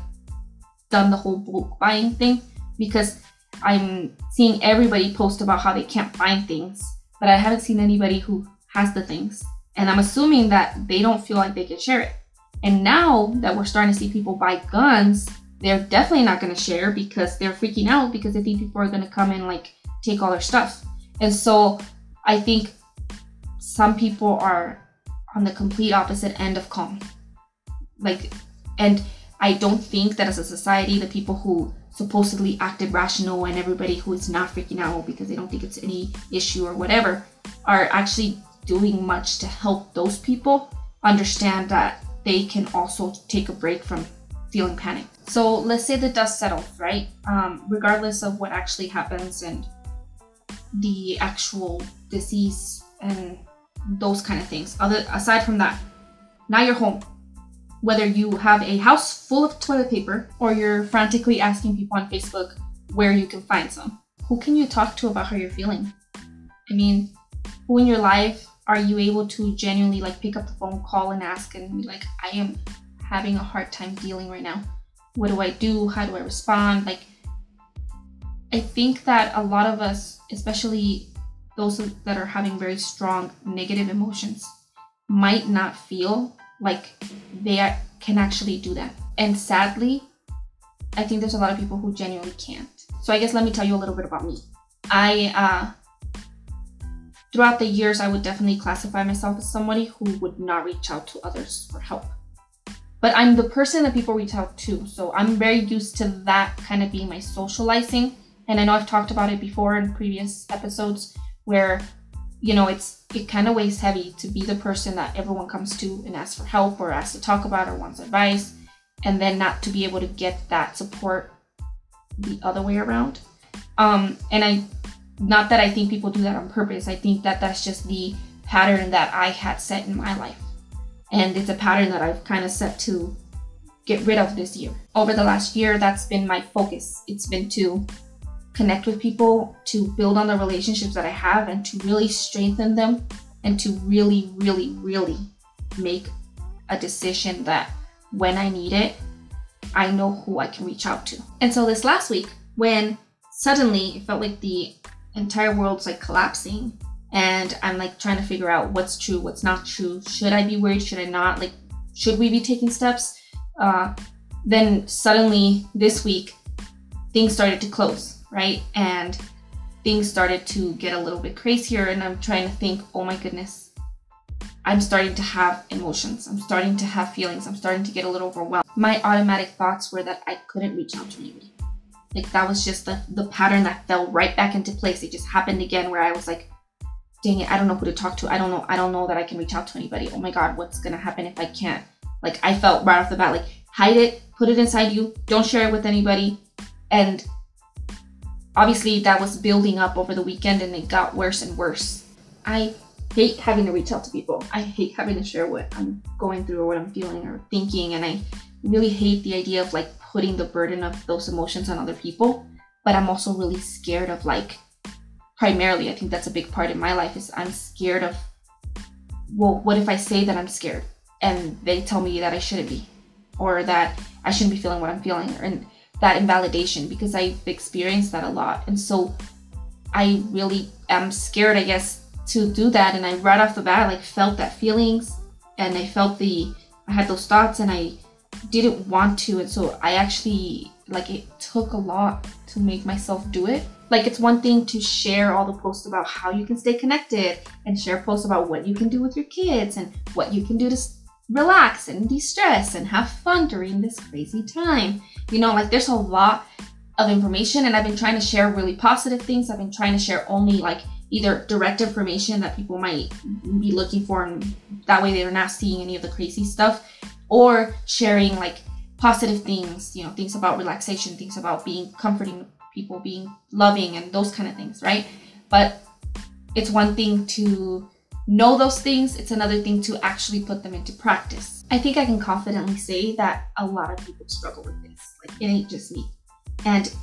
done 0.89 1.09
the 1.09 1.17
whole 1.17 1.37
bulk 1.37 1.79
buying 1.79 2.11
thing 2.11 2.41
because 2.77 3.21
I'm 3.63 4.15
seeing 4.31 4.63
everybody 4.63 5.13
post 5.13 5.41
about 5.41 5.59
how 5.59 5.73
they 5.73 5.83
can't 5.83 6.15
find 6.15 6.47
things, 6.47 6.83
but 7.21 7.29
I 7.29 7.37
haven't 7.37 7.61
seen 7.61 7.79
anybody 7.79 8.17
who 8.17 8.47
has 8.73 8.95
the 8.95 9.03
things. 9.03 9.45
And 9.77 9.89
I'm 9.89 9.99
assuming 9.99 10.49
that 10.49 10.87
they 10.87 11.03
don't 11.03 11.23
feel 11.23 11.37
like 11.37 11.53
they 11.53 11.65
can 11.65 11.79
share 11.79 12.01
it. 12.01 12.11
And 12.63 12.83
now 12.83 13.31
that 13.35 13.55
we're 13.55 13.63
starting 13.65 13.93
to 13.93 13.97
see 13.97 14.11
people 14.11 14.35
buy 14.35 14.55
guns, 14.71 15.29
they're 15.59 15.79
definitely 15.79 16.25
not 16.25 16.41
going 16.41 16.53
to 16.53 16.59
share 16.59 16.91
because 16.91 17.37
they're 17.37 17.53
freaking 17.53 17.87
out 17.87 18.11
because 18.11 18.33
they 18.33 18.41
think 18.41 18.59
people 18.59 18.81
are 18.81 18.87
going 18.87 19.03
to 19.03 19.07
come 19.07 19.29
and 19.29 19.45
like 19.45 19.71
take 20.01 20.23
all 20.23 20.31
their 20.31 20.41
stuff. 20.41 20.83
And 21.21 21.33
so 21.33 21.79
I 22.25 22.39
think 22.39 22.73
some 23.59 23.95
people 23.95 24.39
are 24.41 24.81
on 25.35 25.43
the 25.43 25.51
complete 25.51 25.93
opposite 25.93 26.39
end 26.41 26.57
of 26.57 26.69
calm. 26.71 26.99
Like, 27.99 28.33
and 28.79 29.01
I 29.39 29.53
don't 29.53 29.77
think 29.77 30.15
that 30.15 30.27
as 30.27 30.39
a 30.39 30.43
society, 30.43 30.97
the 30.97 31.05
people 31.05 31.35
who 31.35 31.71
supposedly 31.91 32.57
acted 32.59 32.91
rational 32.93 33.45
and 33.45 33.57
everybody 33.57 33.95
who 33.95 34.13
is 34.13 34.29
not 34.29 34.49
freaking 34.49 34.79
out 34.79 35.05
because 35.05 35.27
they 35.27 35.35
don't 35.35 35.49
think 35.49 35.63
it's 35.63 35.83
any 35.83 36.09
issue 36.31 36.65
or 36.65 36.73
whatever 36.73 37.23
are 37.65 37.89
actually 37.91 38.37
doing 38.65 39.05
much 39.05 39.39
to 39.39 39.47
help 39.47 39.93
those 39.93 40.17
people 40.19 40.73
understand 41.03 41.69
that 41.69 42.03
they 42.23 42.45
can 42.45 42.67
also 42.73 43.13
take 43.27 43.49
a 43.49 43.53
break 43.53 43.83
from 43.83 44.05
feeling 44.51 44.77
panic. 44.77 45.05
So 45.27 45.59
let's 45.59 45.85
say 45.85 45.95
the 45.95 46.09
dust 46.09 46.39
settles, 46.39 46.67
right? 46.77 47.07
Um, 47.27 47.63
regardless 47.69 48.23
of 48.23 48.39
what 48.39 48.51
actually 48.51 48.87
happens 48.87 49.43
and 49.43 49.65
the 50.79 51.17
actual 51.19 51.81
disease 52.09 52.83
and 53.01 53.39
those 53.97 54.21
kind 54.21 54.39
of 54.39 54.47
things. 54.47 54.77
Other 54.79 55.05
aside 55.11 55.43
from 55.43 55.57
that, 55.57 55.79
now 56.49 56.61
you're 56.61 56.75
home. 56.75 57.01
Whether 57.81 58.05
you 58.05 58.37
have 58.37 58.61
a 58.61 58.77
house 58.77 59.27
full 59.27 59.43
of 59.43 59.59
toilet 59.59 59.89
paper 59.89 60.29
or 60.39 60.53
you're 60.53 60.85
frantically 60.85 61.41
asking 61.41 61.77
people 61.77 61.97
on 61.97 62.09
Facebook 62.09 62.55
where 62.93 63.11
you 63.11 63.25
can 63.25 63.41
find 63.41 63.71
some. 63.71 63.99
Who 64.27 64.39
can 64.39 64.55
you 64.55 64.67
talk 64.67 64.95
to 64.97 65.07
about 65.07 65.27
how 65.27 65.35
you're 65.35 65.49
feeling? 65.49 65.91
I 66.69 66.73
mean, 66.73 67.09
who 67.67 67.79
in 67.79 67.87
your 67.87 67.97
life 67.97 68.47
are 68.67 68.79
you 68.79 68.97
able 68.99 69.27
to 69.27 69.55
genuinely 69.55 69.99
like 69.99 70.21
pick 70.21 70.37
up 70.37 70.47
the 70.47 70.53
phone, 70.53 70.83
call 70.83 71.11
and 71.11 71.23
ask 71.23 71.55
and 71.55 71.81
be 71.81 71.87
like, 71.87 72.03
I 72.23 72.29
am 72.37 72.57
having 73.03 73.35
a 73.35 73.39
hard 73.43 73.71
time 73.71 73.95
dealing 73.95 74.29
right 74.29 74.43
now. 74.43 74.61
What 75.15 75.29
do 75.29 75.41
I 75.41 75.49
do? 75.49 75.89
How 75.89 76.05
do 76.05 76.15
I 76.15 76.19
respond? 76.19 76.85
Like, 76.85 77.01
I 78.53 78.59
think 78.59 79.03
that 79.05 79.33
a 79.35 79.43
lot 79.43 79.67
of 79.67 79.81
us, 79.81 80.19
especially 80.31 81.07
those 81.57 81.77
that 81.77 82.17
are 82.17 82.25
having 82.25 82.57
very 82.57 82.77
strong 82.77 83.31
negative 83.45 83.89
emotions, 83.89 84.45
might 85.09 85.49
not 85.49 85.75
feel 85.75 86.37
like 86.61 86.85
they 87.41 87.59
are, 87.59 87.75
can 87.99 88.17
actually 88.17 88.59
do 88.59 88.73
that. 88.75 88.93
And 89.17 89.37
sadly, 89.37 90.03
I 90.95 91.03
think 91.03 91.19
there's 91.19 91.33
a 91.33 91.37
lot 91.37 91.51
of 91.51 91.59
people 91.59 91.77
who 91.77 91.93
genuinely 91.93 92.33
can't. 92.37 92.69
So 93.01 93.11
I 93.11 93.19
guess 93.19 93.33
let 93.33 93.43
me 93.43 93.51
tell 93.51 93.65
you 93.65 93.75
a 93.75 93.81
little 93.81 93.95
bit 93.95 94.05
about 94.05 94.23
me. 94.23 94.37
I 94.89 95.33
uh, 95.35 96.19
throughout 97.33 97.59
the 97.59 97.65
years, 97.65 97.99
I 97.99 98.07
would 98.07 98.23
definitely 98.23 98.59
classify 98.59 99.03
myself 99.03 99.37
as 99.37 99.51
somebody 99.51 99.85
who 99.85 100.17
would 100.19 100.39
not 100.39 100.63
reach 100.63 100.89
out 100.89 101.07
to 101.07 101.19
others 101.21 101.67
for 101.71 101.79
help 101.79 102.05
but 103.01 103.17
I'm 103.17 103.35
the 103.35 103.49
person 103.49 103.83
that 103.83 103.95
people 103.95 104.13
reach 104.13 104.35
out 104.35 104.57
to. 104.59 104.85
So 104.85 105.11
I'm 105.13 105.35
very 105.35 105.59
used 105.59 105.97
to 105.97 106.07
that 106.25 106.55
kind 106.57 106.83
of 106.83 106.91
being 106.91 107.09
my 107.09 107.19
socializing. 107.19 108.15
And 108.47 108.59
I 108.59 108.65
know 108.65 108.73
I've 108.73 108.87
talked 108.87 109.11
about 109.11 109.33
it 109.33 109.39
before 109.39 109.75
in 109.77 109.93
previous 109.93 110.45
episodes 110.51 111.17
where, 111.45 111.81
you 112.41 112.53
know, 112.53 112.67
it's 112.67 113.03
it 113.13 113.27
kind 113.27 113.47
of 113.47 113.55
weighs 113.55 113.79
heavy 113.79 114.13
to 114.17 114.27
be 114.27 114.41
the 114.41 114.55
person 114.55 114.95
that 114.95 115.17
everyone 115.17 115.47
comes 115.47 115.77
to 115.77 116.03
and 116.05 116.15
asks 116.15 116.39
for 116.39 116.45
help 116.45 116.79
or 116.79 116.91
asks 116.91 117.15
to 117.15 117.21
talk 117.21 117.45
about 117.45 117.67
or 117.67 117.75
wants 117.75 117.99
advice, 117.99 118.55
and 119.03 119.21
then 119.21 119.37
not 119.37 119.61
to 119.63 119.69
be 119.69 119.85
able 119.85 119.99
to 119.99 120.07
get 120.07 120.49
that 120.49 120.75
support 120.77 121.31
the 122.17 122.39
other 122.43 122.61
way 122.61 122.77
around. 122.77 123.19
Um, 123.77 124.17
and 124.31 124.43
I, 124.43 124.63
not 125.19 125.49
that 125.49 125.59
I 125.59 125.69
think 125.69 125.89
people 125.89 126.09
do 126.09 126.23
that 126.23 126.35
on 126.35 126.49
purpose. 126.49 126.87
I 126.87 126.95
think 126.95 127.23
that 127.23 127.39
that's 127.39 127.63
just 127.63 127.87
the 127.87 128.15
pattern 128.45 128.91
that 128.91 129.13
I 129.13 129.27
had 129.27 129.57
set 129.57 129.87
in 129.87 129.95
my 129.95 130.15
life 130.17 130.41
and 131.11 131.35
it's 131.35 131.49
a 131.49 131.55
pattern 131.55 131.89
that 131.89 132.01
I've 132.01 132.23
kind 132.23 132.45
of 132.45 132.51
set 132.51 132.79
to 132.81 133.15
get 133.85 134.05
rid 134.05 134.17
of 134.17 134.35
this 134.35 134.55
year. 134.55 134.71
Over 134.95 135.13
the 135.13 135.23
last 135.23 135.55
year, 135.55 135.77
that's 135.77 136.05
been 136.05 136.25
my 136.25 136.41
focus. 136.41 137.03
It's 137.07 137.27
been 137.27 137.49
to 137.49 137.85
connect 138.53 138.85
with 138.85 138.99
people, 138.99 139.55
to 139.65 139.91
build 139.93 140.17
on 140.17 140.27
the 140.27 140.37
relationships 140.37 140.93
that 140.93 141.05
I 141.05 141.09
have, 141.09 141.49
and 141.49 141.65
to 141.65 141.77
really 141.79 142.07
strengthen 142.07 142.75
them, 142.75 143.07
and 143.43 143.59
to 143.59 143.71
really, 143.83 144.31
really, 144.35 144.71
really 144.77 145.17
make 145.77 146.07
a 146.69 146.77
decision 146.77 147.43
that 147.45 147.71
when 148.11 148.37
I 148.37 148.49
need 148.49 148.73
it, 148.73 148.95
I 149.73 149.91
know 149.91 150.11
who 150.11 150.39
I 150.39 150.47
can 150.47 150.65
reach 150.65 150.85
out 150.85 151.05
to. 151.07 151.21
And 151.39 151.53
so 151.53 151.65
this 151.65 151.83
last 151.83 152.09
week, 152.09 152.27
when 152.55 152.97
suddenly 153.31 153.97
it 153.97 154.03
felt 154.03 154.21
like 154.21 154.39
the 154.41 154.75
entire 155.15 155.55
world's 155.55 155.85
like 155.85 156.01
collapsing 156.01 156.77
and 157.13 157.57
I'm 157.61 157.77
like 157.77 157.99
trying 157.99 158.17
to 158.17 158.23
figure 158.23 158.49
out 158.49 158.71
what's 158.71 158.97
true, 158.97 159.19
what's 159.19 159.43
not 159.43 159.65
true. 159.65 160.01
Should 160.07 160.33
I 160.33 160.47
be 160.47 160.57
worried? 160.57 160.83
Should 160.83 160.99
I 160.99 161.05
not? 161.05 161.39
Like, 161.39 161.51
should 161.93 162.17
we 162.17 162.29
be 162.29 162.39
taking 162.39 162.69
steps? 162.69 163.19
Uh, 163.59 163.93
then 164.45 164.87
suddenly 164.87 165.65
this 165.75 166.05
week, 166.05 166.33
things 167.13 167.33
started 167.33 167.59
to 167.61 167.69
close, 167.69 168.20
right? 168.31 168.61
And 168.75 169.17
things 169.83 170.09
started 170.09 170.47
to 170.47 170.73
get 170.75 170.93
a 170.93 170.99
little 170.99 171.19
bit 171.19 171.35
crazier. 171.35 171.85
And 171.85 172.03
I'm 172.03 172.19
trying 172.19 172.47
to 172.49 172.55
think, 172.55 172.81
oh 172.93 173.03
my 173.03 173.15
goodness, 173.17 173.71
I'm 174.65 174.81
starting 174.81 175.15
to 175.15 175.21
have 175.21 175.65
emotions. 175.69 176.27
I'm 176.27 176.39
starting 176.39 176.77
to 176.77 176.85
have 176.85 177.13
feelings. 177.13 177.47
I'm 177.47 177.55
starting 177.55 177.83
to 177.83 177.91
get 177.91 178.05
a 178.05 178.09
little 178.09 178.27
overwhelmed. 178.29 178.65
My 178.75 179.01
automatic 179.03 179.49
thoughts 179.49 179.91
were 179.91 180.03
that 180.03 180.21
I 180.27 180.39
couldn't 180.47 180.75
reach 180.75 180.95
out 180.95 181.09
to 181.11 181.19
anybody. 181.19 181.51
Like 182.13 182.31
that 182.31 182.47
was 182.47 182.65
just 182.65 182.85
the, 182.85 183.01
the 183.09 183.25
pattern 183.27 183.63
that 183.63 183.87
fell 183.87 184.11
right 184.11 184.35
back 184.35 184.53
into 184.53 184.71
place. 184.71 185.01
It 185.01 185.11
just 185.11 185.27
happened 185.27 185.61
again 185.61 185.89
where 185.89 186.01
I 186.01 186.11
was 186.11 186.27
like, 186.27 186.49
dang 187.23 187.39
it, 187.39 187.51
I 187.51 187.57
don't 187.57 187.67
know 187.67 187.75
who 187.75 187.85
to 187.85 187.93
talk 187.93 188.17
to. 188.17 188.31
I 188.31 188.37
don't 188.37 188.51
know. 188.51 188.65
I 188.67 188.75
don't 188.75 188.91
know 188.91 189.07
that 189.07 189.17
I 189.17 189.23
can 189.23 189.37
reach 189.37 189.53
out 189.53 189.67
to 189.67 189.77
anybody. 189.77 190.09
Oh 190.11 190.19
my 190.19 190.31
God, 190.31 190.57
what's 190.57 190.79
gonna 190.79 190.97
happen 190.97 191.25
if 191.25 191.39
I 191.39 191.45
can't? 191.45 191.83
Like 192.21 192.39
I 192.43 192.53
felt 192.53 192.85
right 192.85 192.99
off 192.99 193.09
the 193.09 193.15
bat, 193.15 193.31
like 193.31 193.45
hide 193.71 193.97
it, 193.97 194.21
put 194.37 194.49
it 194.49 194.59
inside 194.59 194.91
you, 194.91 195.13
don't 195.25 195.45
share 195.45 195.67
it 195.67 195.71
with 195.71 195.85
anybody. 195.85 196.37
And 196.91 197.25
obviously 198.55 198.99
that 199.01 199.19
was 199.19 199.37
building 199.37 199.79
up 199.79 199.97
over 199.97 200.15
the 200.15 200.21
weekend 200.21 200.61
and 200.61 200.75
it 200.75 200.87
got 200.87 201.15
worse 201.15 201.41
and 201.41 201.57
worse. 201.57 202.05
I 202.45 202.73
hate 203.13 203.37
having 203.37 203.65
to 203.65 203.71
reach 203.71 203.91
out 203.91 204.03
to 204.05 204.11
people. 204.11 204.43
I 204.51 204.61
hate 204.61 204.95
having 204.95 205.15
to 205.15 205.23
share 205.23 205.47
what 205.47 205.73
I'm 205.77 206.01
going 206.17 206.45
through 206.45 206.61
or 206.61 206.67
what 206.67 206.77
I'm 206.77 206.91
feeling 206.91 207.27
or 207.27 207.41
thinking. 207.49 207.93
And 207.93 208.05
I 208.05 208.19
really 208.63 208.89
hate 208.89 209.23
the 209.23 209.35
idea 209.35 209.61
of 209.61 209.73
like 209.73 209.87
putting 209.99 210.37
the 210.37 210.45
burden 210.45 210.83
of 210.83 211.05
those 211.05 211.29
emotions 211.29 211.69
on 211.69 211.77
other 211.77 211.93
people. 211.93 212.45
But 212.83 212.95
I'm 212.95 213.09
also 213.09 213.33
really 213.33 213.59
scared 213.59 214.09
of 214.09 214.25
like 214.25 214.57
primarily 215.41 215.89
i 215.89 215.95
think 215.95 216.11
that's 216.11 216.27
a 216.27 216.37
big 216.39 216.51
part 216.51 216.69
in 216.69 216.77
my 216.77 216.93
life 216.93 217.17
is 217.17 217.31
i'm 217.35 217.51
scared 217.51 218.03
of 218.03 218.15
well 219.35 219.59
what 219.63 219.75
if 219.75 219.89
i 219.89 219.95
say 219.95 220.23
that 220.23 220.37
i'm 220.37 220.47
scared 220.47 220.83
and 221.23 221.57
they 221.63 221.81
tell 221.81 221.99
me 221.99 222.19
that 222.19 222.31
i 222.31 222.37
shouldn't 222.37 222.69
be 222.69 222.85
or 223.39 223.63
that 223.63 223.99
i 224.23 224.29
shouldn't 224.29 224.53
be 224.53 224.61
feeling 224.61 224.79
what 224.79 224.91
i'm 224.91 225.01
feeling 225.01 225.31
and 225.41 225.65
that 226.01 226.17
invalidation 226.17 226.87
because 226.87 227.15
i've 227.15 227.39
experienced 227.47 228.11
that 228.11 228.23
a 228.23 228.29
lot 228.29 228.67
and 228.67 228.79
so 228.79 229.13
I 229.93 230.23
really 230.29 230.69
am 230.89 231.11
scared, 231.11 231.57
I 231.57 231.63
guess, 231.63 232.05
to 232.27 232.51
do 232.51 232.69
that. 232.69 232.95
And 232.95 233.05
I 233.05 233.15
right 233.15 233.39
off 233.39 233.55
the 233.55 233.61
bat 233.61 233.91
like 233.91 234.01
felt 234.01 234.37
that 234.37 234.55
feelings 234.55 235.17
and 235.57 235.77
I 235.77 235.85
felt 235.85 236.17
the 236.17 236.53
I 236.87 236.93
had 236.93 237.07
those 237.07 237.27
thoughts 237.27 237.59
and 237.59 237.69
I 237.69 237.93
didn't 238.49 238.87
want 238.87 239.19
to 239.19 239.39
and 239.39 239.49
so 239.49 239.77
I 239.81 239.93
actually 239.93 240.71
like 240.87 241.09
it 241.09 241.25
took 241.39 241.73
a 241.73 241.77
lot 241.77 242.27
to 242.47 242.59
make 242.59 242.85
myself 242.85 243.29
do 243.31 243.47
it. 243.47 243.63
Like 243.89 244.07
it's 244.07 244.19
one 244.19 244.41
thing 244.41 244.65
to 244.67 244.79
share 244.79 245.35
all 245.35 245.45
the 245.45 245.59
posts 245.59 245.85
about 245.85 246.07
how 246.07 246.31
you 246.31 246.45
can 246.45 246.57
stay 246.57 246.75
connected 246.75 247.39
and 247.65 247.77
share 247.77 248.01
posts 248.01 248.25
about 248.25 248.49
what 248.49 248.65
you 248.65 248.73
can 248.73 248.87
do 248.87 249.01
with 249.01 249.17
your 249.17 249.25
kids 249.25 249.75
and 249.75 249.91
what 250.13 250.33
you 250.33 250.45
can 250.45 250.57
do 250.57 250.69
to 250.69 250.77
relax 251.31 251.87
and 251.87 252.09
de-stress 252.09 252.75
and 252.75 252.87
have 252.87 253.09
fun 253.09 253.47
during 253.47 253.81
this 253.81 253.99
crazy 253.99 254.43
time. 254.43 255.01
You 255.31 255.39
know, 255.39 255.53
like 255.53 255.71
there's 255.71 255.87
a 255.87 255.95
lot 255.95 256.47
of 256.97 257.09
information 257.09 257.65
and 257.65 257.75
I've 257.75 257.85
been 257.85 257.97
trying 257.97 258.15
to 258.15 258.21
share 258.21 258.51
really 258.51 258.75
positive 258.75 259.21
things. 259.21 259.49
I've 259.49 259.57
been 259.57 259.71
trying 259.71 259.93
to 259.93 259.99
share 259.99 260.25
only 260.29 260.57
like 260.57 260.81
either 261.09 261.45
direct 261.47 261.81
information 261.81 262.39
that 262.41 262.55
people 262.55 262.77
might 262.77 263.11
be 263.59 263.71
looking 263.71 264.05
for 264.05 264.23
and 264.23 264.43
that 264.85 265.01
way 265.01 265.13
they're 265.13 265.31
not 265.31 265.51
seeing 265.51 265.81
any 265.81 265.95
of 265.95 266.01
the 266.01 266.09
crazy 266.09 266.45
stuff 266.45 266.89
or 267.29 267.73
sharing 267.85 268.35
like 268.35 268.61
positive 268.97 269.43
things, 269.43 269.95
you 269.95 270.03
know, 270.03 270.11
things 270.11 270.35
about 270.35 270.57
relaxation, 270.57 271.17
things 271.17 271.37
about 271.37 271.65
being 271.65 271.91
comforting 271.93 272.45
people, 272.73 272.99
being 272.99 273.33
loving 273.51 273.97
and 273.97 274.11
those 274.13 274.33
kind 274.33 274.47
of 274.47 274.55
things, 274.55 274.81
right? 274.81 275.05
But 275.49 275.81
it's 276.55 276.69
one 276.69 276.95
thing 276.95 277.25
to 277.27 277.89
know 278.27 278.57
those 278.57 278.81
things, 278.81 279.17
it's 279.17 279.31
another 279.31 279.61
thing 279.61 279.81
to 279.83 280.03
actually 280.03 280.41
put 280.41 280.63
them 280.63 280.73
into 280.73 280.93
practice. 280.93 281.63
I 281.71 281.77
think 281.77 281.97
I 281.97 282.05
can 282.05 282.19
confidently 282.19 282.77
say 282.77 283.15
that 283.15 283.47
a 283.57 283.65
lot 283.65 283.91
of 283.91 284.05
people 284.05 284.27
struggle 284.27 284.63
with 284.63 284.81
this. 284.83 284.99
Like, 285.25 285.41
it 285.41 285.45
ain't 285.45 285.69
just 285.69 285.91
me. 285.91 286.05
And 286.65 286.93